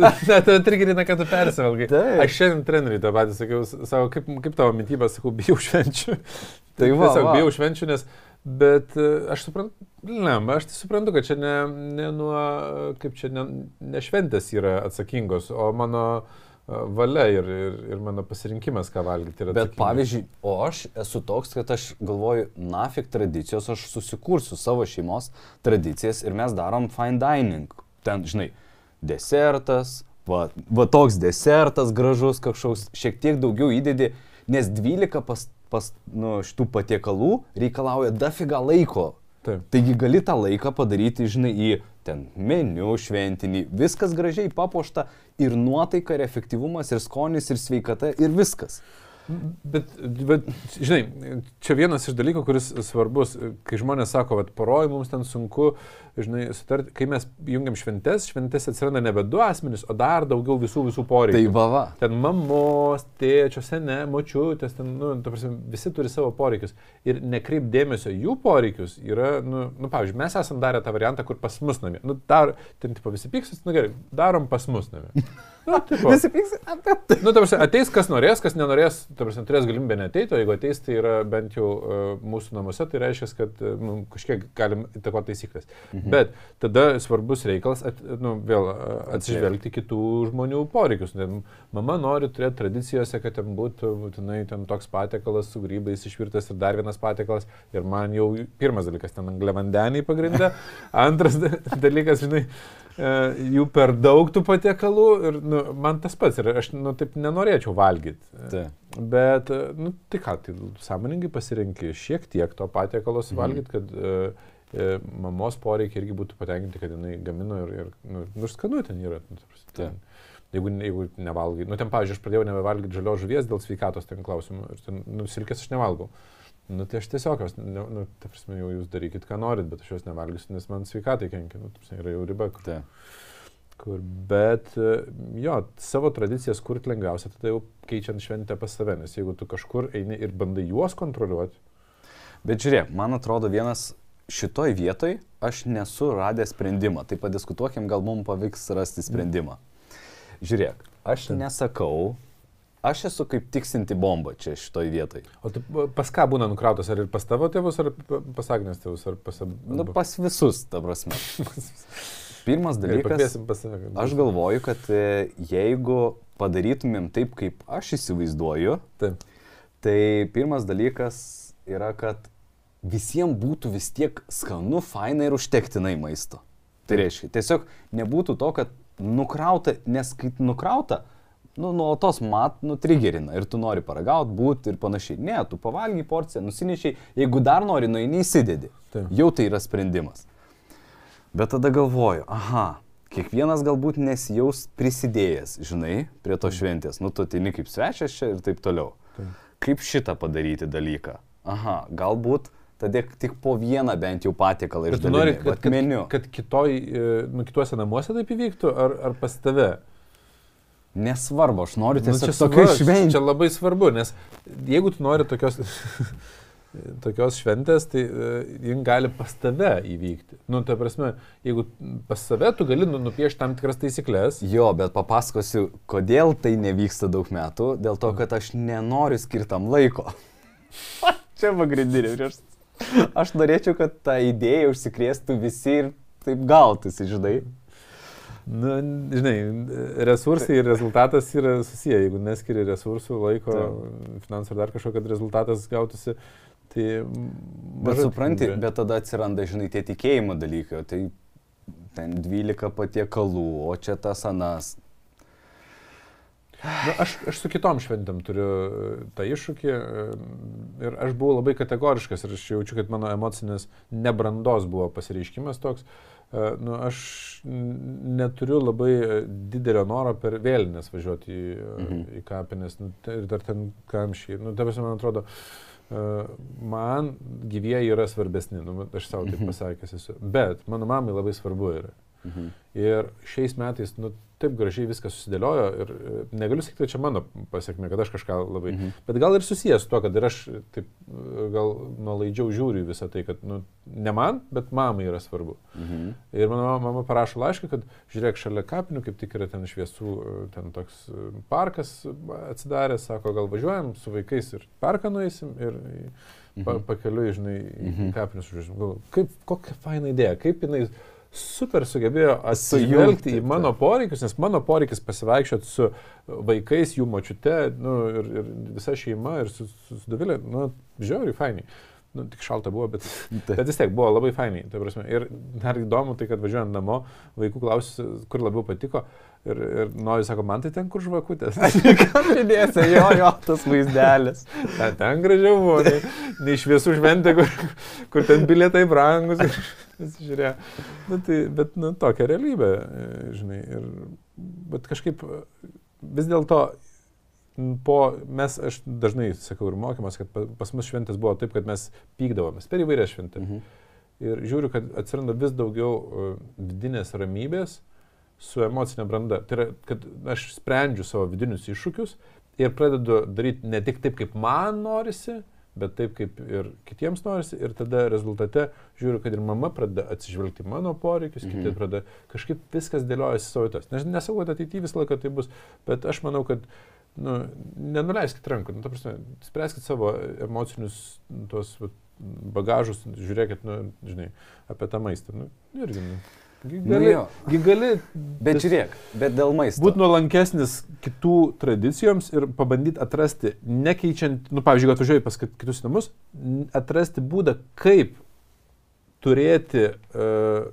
[0.67, 1.89] trigerina, kad tu persivalgai.
[1.91, 2.21] Taip.
[2.23, 6.15] Aš šiandien treneriui tą patį sakiau, s- sako, kaip, kaip tavo mytyba, sakau, bijau švenčių.
[6.81, 7.33] Tai va, Tiesiog va.
[7.35, 8.05] bijau švenčių, nes,
[8.47, 11.55] bet e, aš suprantu, ne, aš tai suprantu, kad čia ne,
[11.99, 12.39] ne nuo,
[13.03, 13.43] kaip čia, ne,
[13.83, 19.45] ne šventės yra atsakingos, o mano e, valia ir, ir, ir mano pasirinkimas, ką valgyti.
[19.49, 19.79] Bet atsakingas.
[19.79, 25.31] pavyzdžiui, o aš esu toks, kad aš galvoju, nafik tradicijos, aš susikursiu savo šeimos
[25.67, 27.75] tradicijas ir mes darom fine dining.
[28.07, 28.51] Ten, žinai,
[29.03, 34.13] desertas, va, va toks desertas gražus kažkoks, šiek tiek daugiau įdedi,
[34.51, 39.15] nes 12 pas, pas nu, šitų patiekalų reikalauja dafiga laiko.
[39.47, 39.63] Taip.
[39.73, 41.69] Taigi gali tą laiką padaryti, žinai, į
[42.11, 45.07] ten meniu šventinį, viskas gražiai papuošta
[45.41, 48.81] ir nuotaika, ir efektyvumas, ir skonis, ir sveikata, ir viskas.
[49.63, 49.91] Bet,
[50.27, 50.47] bet,
[50.81, 53.37] žinai, čia vienas iš dalykų, kuris svarbus,
[53.69, 55.75] kai žmonės sako, kad poroj mums ten sunku,
[56.19, 60.87] žinai, sutarti, kai mes jungiam šventes, šventes atsiranda nebe du asmenys, o dar daugiau visų
[60.89, 61.39] visų poreikių.
[61.39, 61.85] Tai vava.
[62.01, 66.75] Ten mamos, tėčio, sene, močiutės, ten, nu, ta prasme, visi turi savo poreikius.
[67.07, 71.39] Ir nekreip dėmesio jų poreikius yra, nu, nu pavyzdžiui, mes esam darę tą variantą, kur
[71.41, 72.03] pas mus namie.
[72.03, 75.29] Nu, dar, ten, tipo, visi pyksis, nu gerai, darom pas mus namie.
[75.71, 77.19] Nu, Visi pyks apie tai.
[77.25, 80.55] Nu, ta prasme, ateis kas norės, kas nenorės, ta prasme, turės galimybę neteiti, o jeigu
[80.55, 84.87] ateis, tai yra bent jau uh, mūsų namuose, tai reiškia, kad uh, nu, kažkiek galim
[84.99, 85.69] įtakoti taisyklės.
[85.93, 86.11] Mhm.
[86.13, 88.81] Bet tada svarbus reikalas, at, nu, vėl uh,
[89.19, 91.15] atsižvelgti kitų žmonių poreikius.
[91.77, 96.59] Mama nori turėti tradicijose, kad ten būtų būtinai ten toks patiekalas su grybais išvirtas ir
[96.61, 97.47] dar vienas patiekalas.
[97.75, 100.53] Ir man jau pirmas dalykas, ten angliavandeniai pagrindė.
[101.07, 106.41] Antras da- dalykas, žinai, e, jų per daug tų patiekalų ir nu, man tas pats
[106.41, 108.23] ir aš nu, taip nenorėčiau valgyti.
[108.53, 108.65] Tai.
[108.97, 114.15] Bet, e, nu, tai ką, tai sąmoningai pasirinkai šiek tiek to patiekalo suvalgyti, kad e,
[114.75, 114.89] e,
[115.23, 119.21] mamos poreikiai irgi būtų patenkinti, kad jinai gamino ir, ir nu, nu, skanu ten yra.
[119.31, 119.39] Nu,
[119.77, 120.01] ten,
[120.57, 124.67] jeigu, jeigu nevalgai, nu ten, pavyzdžiui, aš pradėjau nebevalgyti žalios žuvies dėl sveikatos ten klausimų
[124.75, 126.11] ir ten, nu, silkės aš nevalgau.
[126.71, 129.83] Nu, tai aš tiesiog, jos, ne, nu, ta prasme, jau jūs darykit, ką norit, bet
[129.83, 132.47] aš jos nevalgysiu, nes man sveikatai kenkia, nu, ta prasme, yra jau riba.
[132.55, 132.85] Kur,
[133.81, 135.01] kur, bet, e,
[135.43, 139.91] jo, savo tradicijas kurti lengviausia, tada jau keičiant šventę pas save, nes jeigu tu kažkur
[139.99, 141.59] eini ir bandai juos kontroliuoti,
[142.41, 143.91] Bet žiūrėk, man atrodo vienas
[144.33, 147.05] šitoj vietoj aš nesu radęs sprendimą.
[147.05, 149.59] Tai padiskutuokim, gal mums pavyks rasti sprendimą.
[150.41, 152.15] Žiūrėk, aš nesakau,
[152.83, 155.23] aš esu kaip tiksinti bomba čia šitoj vietoj.
[155.45, 155.63] O tu
[155.97, 159.19] pas ką būna nukrautas, ar ir pas tavo tėvus, ar pa- pas Agnės tėvus, ar
[159.21, 159.41] pas...
[159.45, 161.13] ab- Nu, pas visus, ta prasme.
[162.47, 163.35] Pirmas dalykas,
[164.01, 165.99] aš galvoju, kad e, jeigu
[166.41, 169.27] padarytumėm taip, kaip aš įsivaizduoju, Taip.
[169.81, 169.97] Tai
[170.35, 171.17] pirmas dalykas
[171.69, 172.27] yra, kad
[172.85, 176.41] visiems būtų vis tiek skanu, faina ir užtektinai maisto.
[176.89, 177.65] Tai reiškia, tiesiog
[177.97, 181.03] nebūtų to, kad nukrauta, nes kai nukrauta,
[181.57, 185.19] nu, nuolatos mat, nu, trigerina ir tu nori paragauti, būti ir panašiai.
[185.19, 188.71] Ne, tu pavalgy porciją, nusinešiai, jeigu dar nori, nu, neįsidedi.
[188.95, 189.11] Taip.
[189.15, 190.27] Jau tai yra sprendimas.
[191.37, 192.81] Bet tada galvoju, aha,
[193.15, 195.97] kiekvienas galbūt nesijaus prisidėjęs, žinai,
[196.27, 197.03] prie to šventės.
[197.03, 198.95] Nu, tu atini kaip svečias čia ir taip toliau.
[199.19, 199.37] Taip.
[199.61, 201.19] Kaip šitą padaryti dalyką?
[201.51, 202.49] Aha, galbūt
[202.81, 206.07] tada tik po vieną bent jau patiekalą Ir tu nori, kad, kad, meniu.
[206.09, 209.69] kad kitoj, e, nu, kituose namuose taip įvyktų, ar, ar pas tave?
[210.95, 213.15] Nesvarbu, aš noriu Nu, tiesiog čia tokia svarbu, šventė.
[213.15, 214.11] Čia labai svarbu, nes
[214.67, 215.61] jeigu tu nori tokios,
[217.05, 218.33] tokios šventės, tai uh,
[218.67, 220.41] jin gali pas tave įvykti.
[220.51, 221.13] Nu, ta prasme,
[221.47, 221.69] jeigu
[222.11, 224.43] pas save tu gali nu, nupiešti tam tikras taisyklės.
[224.43, 227.77] Jo, bet papasakosiu, kodėl tai nevyksta daug metų.
[227.87, 230.11] Dėl to, kad aš nenoriu skirtam laiko.
[231.39, 232.47] Čia pagrindinė priežastis.
[233.15, 235.91] Aš norėčiau, kad ta idėja užsikrėstų visi ir
[236.25, 237.35] taip gautųsi, žinai.
[238.51, 238.71] Nu,
[239.15, 239.35] žinai,
[240.09, 242.01] resursai ir rezultatas yra susiję.
[242.03, 243.57] Jeigu neskiri resursų, laiko,
[244.27, 246.17] finansų ar dar kažko, kad rezultatas gautųsi,
[246.75, 246.87] tai...
[247.87, 248.65] Bet supranti, tikimybė.
[248.65, 250.83] bet tada atsiranda, žinai, tie tikėjimo dalykai.
[250.91, 251.01] Tai
[251.95, 254.75] ten 12 patiekalų, o čia tas anas.
[256.61, 260.07] Na, aš, aš su kitom šventėm turiu e, tą iššūkį e,
[260.85, 265.87] ir aš buvau labai kategoriškas ir aš jaučiu, kad mano emocinis nebrandos buvo pasireiškimas toks.
[265.87, 266.99] E, Nu, aš
[267.45, 268.93] neturiu labai
[269.51, 272.05] didelio noro per vėlinės važiuoti į, mhm.
[272.21, 274.39] į kapines nu, ir dar ten kamščiai.
[274.39, 275.25] Nu, ta prasme, man atrodo,
[275.91, 276.05] e,
[276.71, 277.11] man
[277.51, 280.15] gyvieji yra svarbesni, nu, aš savo taip pasakęs esu.
[280.23, 281.91] Bet mano mamai labai svarbu yra.
[282.23, 282.51] Mhm.
[282.79, 287.21] Ir šiais metais, nu, taip gražiai viskas susidėliojo ir e, negaliu sakyti, kad čia mano
[287.53, 288.73] pasiekme, kad aš kažką labai.
[288.73, 288.93] Mhm.
[289.07, 290.39] Bet gal ir susijęs su to, kad ir aš
[290.75, 295.57] taip e, gal nuolaidžiau žiūriu visą tai, kad, nu, ne man, bet mamai yra svarbu.
[295.77, 296.09] Mhm.
[296.41, 297.85] Ir mano mama parašo laišką, kad
[298.15, 301.05] žiūrėk, šalia kapinių kaip tik yra ten šviesų, e, ten toks
[301.53, 301.93] parkas
[302.51, 305.77] atsidaręs, sako, gal važiuojam su vaikais ir parką nueisim ir
[306.65, 306.83] pa, Mhm.
[306.89, 308.09] pakeliui, žinai, į Mhm.
[308.17, 308.77] kapinius užžiūrėsim.
[308.77, 310.89] Galvoju, Kaip, kokia faina idėja, kaip jinai
[311.31, 315.91] super sugebėjo atsižvelgti į mano poreikius, nes mano poreikis pasivaikščioti su
[316.27, 321.37] vaikais, jų mačiute nu, ir, ir visa šeima ir su, su, su Davilė, nu, žiauriai
[321.39, 321.67] fainai.
[322.13, 323.05] Nu, tik šalta buvo, bet,
[323.47, 324.65] bet vis tiek buvo labai fainai.
[325.07, 325.27] Ir
[325.63, 327.05] dar įdomu tai, kad važiuojant namo,
[327.39, 329.05] vaikų klausiu, kur labiau patiko.
[329.47, 331.57] Ir, ir nori, sako, man tai ten kur žvakutės.
[332.03, 334.43] Kapinėse, jo, jo, tas vaizdelis.
[334.79, 336.03] ten, ten gražiau buvo, nei,
[336.45, 337.55] nei šviesų šventė, kur,
[338.13, 339.41] kur ten bilietai brangus.
[340.01, 340.53] Žiūrėjau.
[341.13, 342.75] Nu, tai, bet, nu, tokia realybė,
[343.39, 343.63] žinai.
[343.65, 343.89] Ir,
[344.75, 346.65] bet kažkaip vis dėlto
[347.85, 347.99] po,
[348.29, 351.89] mes, aš dažnai sakau ir mokymas, kad pa- pas mus šventės buvo taip, kad mes
[352.21, 353.47] pykdavomės per įvairias šventės.
[353.47, 353.63] Mhm.
[354.21, 357.79] Ir žiūriu, kad atsiranda vis daugiau uh, vidinės ramybės
[358.41, 359.41] su emocinė branda.
[359.45, 362.17] Tai yra, kad aš sprendžiu savo vidinius iššūkius
[362.61, 365.41] ir pradedu daryti ne tik taip, kaip man norisi,
[365.81, 367.59] bet taip, kaip ir kitiems norisi.
[367.61, 368.69] Ir tada rezultate
[369.01, 371.61] žiūriu, kad ir mama pradeda atsižvelgti mano poreikius, mhm.
[371.61, 373.91] kiti pradeda kažkaip viskas dėliojasi savo vietas.
[373.93, 375.51] Nes nesakau, kad ateityje visą laiką tai bus,
[375.89, 376.65] bet aš manau, kad
[377.19, 377.39] nu,
[377.77, 380.13] nenuleiskit rankų, nu, ta prasme, spręskit savo
[380.47, 381.01] emocinius
[381.31, 381.97] nu, tuos vat,
[382.55, 384.29] bagažus, žiūrėkit, nu, žinai,
[384.71, 385.35] apie tą maistą.
[385.35, 385.49] Nu,
[385.81, 386.21] irgi, nu,
[386.69, 387.13] gi Nu gali,
[387.65, 387.91] gali
[388.45, 389.81] Bet žiūrėk, bet dėl maisto.
[389.81, 396.11] būti nuolankesnis kitų tradicijoms ir pabandyti atrasti, nekeičiant, nu, pavyzdžiui, atvažiuoji pas kit- kitus namus,
[396.77, 398.19] atrasti būdą, kaip
[399.25, 400.69] turėti uh,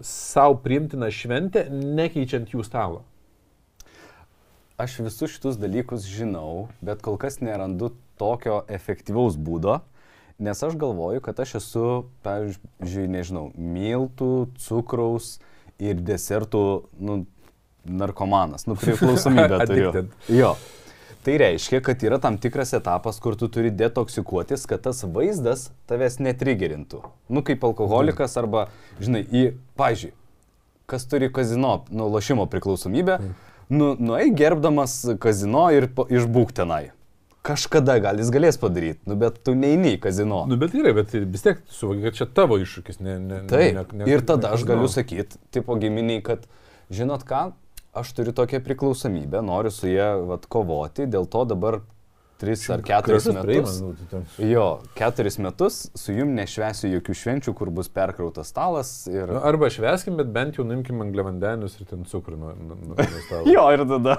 [0.00, 3.04] savo priimtiną šventę, nekeičiant jų stalo.
[4.76, 9.78] Aš visus šitus dalykus žinau, bet kol kas nerandu tokio efektyvaus būdo,
[10.36, 11.84] nes aš galvoju, kad aš esu,
[12.26, 15.38] pavyzdžiui, nežinau, miltų, cukraus
[15.80, 16.60] ir desertų,
[17.00, 17.22] nu,
[17.88, 20.04] narkomanas, nu, priklausomybę turiu.
[20.28, 20.52] Jo.
[21.24, 26.20] Tai reiškia, kad yra tam tikras etapas, kur tu turi detoksikuotis, kad tas vaizdas tavęs
[26.20, 27.00] netrigerintų.
[27.32, 28.68] Nu, kaip alkoholikas arba,
[29.00, 29.48] žinai, į,
[29.80, 30.20] pažiūrėjau,
[30.86, 33.18] kas turi kazino, nu, lošimo priklausomybę,
[33.68, 36.90] nu, nueik gerbdamas kazino ir išbūk tenai.
[37.46, 40.42] Kažkada gal jis galės padaryti, nu, bet tu neini į kazino.
[40.50, 42.98] Nu, bet gerai, bet vis tiek suvoki, kad čia tavo iššūkis.
[43.06, 43.76] Ne, ne, Taip.
[43.76, 46.48] ne, ne, ir tada ne aš galiu sakyti, tipo giminiai, kad,
[46.90, 47.44] žinot ką,
[47.96, 51.80] aš turiu tokią priklausomybę, noriu su jie vat, kovoti, dėl to dabar
[52.40, 53.80] 3 ar 4 Gražus metus.
[53.80, 54.66] nu, tai Jo,
[54.98, 59.24] keturis metus su jum nešvesiu jokių švenčių, kur bus perkrautas stalas ir...
[59.32, 63.22] Nu, arba šveskim, bet bent jau nuimkim angliavandenius ir ten cukrų nuo, nuo, nuo, nuo
[63.24, 63.44] stalo.
[63.54, 64.18] Jo, ir tada.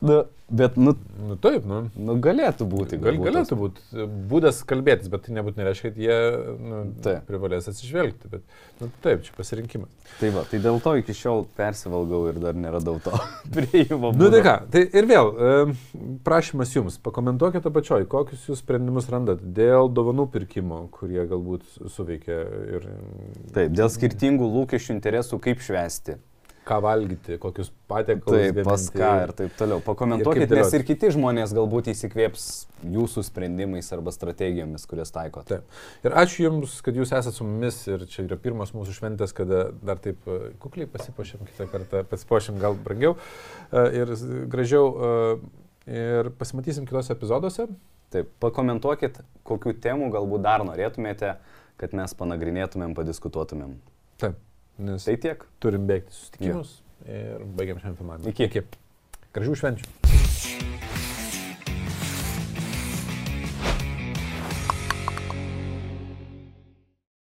[0.00, 0.96] Nu, bet, nu,
[1.28, 1.78] Nu, taip, nu.
[1.94, 2.98] nu, galėtų būti.
[3.00, 6.16] Gal, galėtų būti būdas kalbėtis, bet tai nebūtinai reiškia, kad jie
[6.60, 7.22] nu, Taip.
[7.28, 8.30] privalės atsižvelgti.
[8.32, 8.42] Bet,
[8.82, 9.92] nu, taip, čia pasirinkimas.
[10.18, 13.14] Tai va, tai dėl to iki šiol persivalgau ir dar neradau to
[13.54, 14.12] prieimo.
[14.18, 19.40] Nu, tai ką, tai ir vėl, e, prašymas jums, pakomentuokite apačioj, kokius jūs sprendimus randat
[19.56, 22.42] dėl dovanų pirkimo, kurie galbūt suveikia
[22.76, 22.88] ir
[23.54, 26.20] Taip, dėl skirtingų lūkesčių interesų, kaip švesti.
[26.64, 28.40] Ką valgyti, kokius patiekalus.
[28.40, 29.00] Taip, pas gaminti.
[29.00, 29.80] ką ir taip toliau.
[29.80, 32.46] Ir Pakomentuokit, kaip nes ir kiti žmonės galbūt įsikvėps
[32.94, 35.48] jūsų sprendimais arba strategijomis, kurias taikot.
[35.50, 35.82] Taip.
[36.04, 39.66] Ir ačiū Jums, kad Jūs esate su mumis ir čia yra pirmas mūsų šventės, kada
[39.84, 44.16] dar taip e, kukliai pasipošėm, kitą kartą pasipošėm gal brangiau e, ir
[44.52, 44.88] gražiau.
[44.94, 47.66] e, Ir pasimatysim kitose epizoduose.
[48.14, 51.34] Taip, pakomentuokit, kokių temų galbūt dar norėtumėte,
[51.80, 53.74] kad mes panagrinėtumėm, padiskutuotumėm.
[54.22, 54.38] Taip.
[54.78, 55.44] Nes Tai tiek.
[55.62, 58.32] turim bėgti susitikimus ir baigiam šiandien filmavimą.
[58.34, 58.64] Iki.
[59.34, 61.03] Gražių švenčių.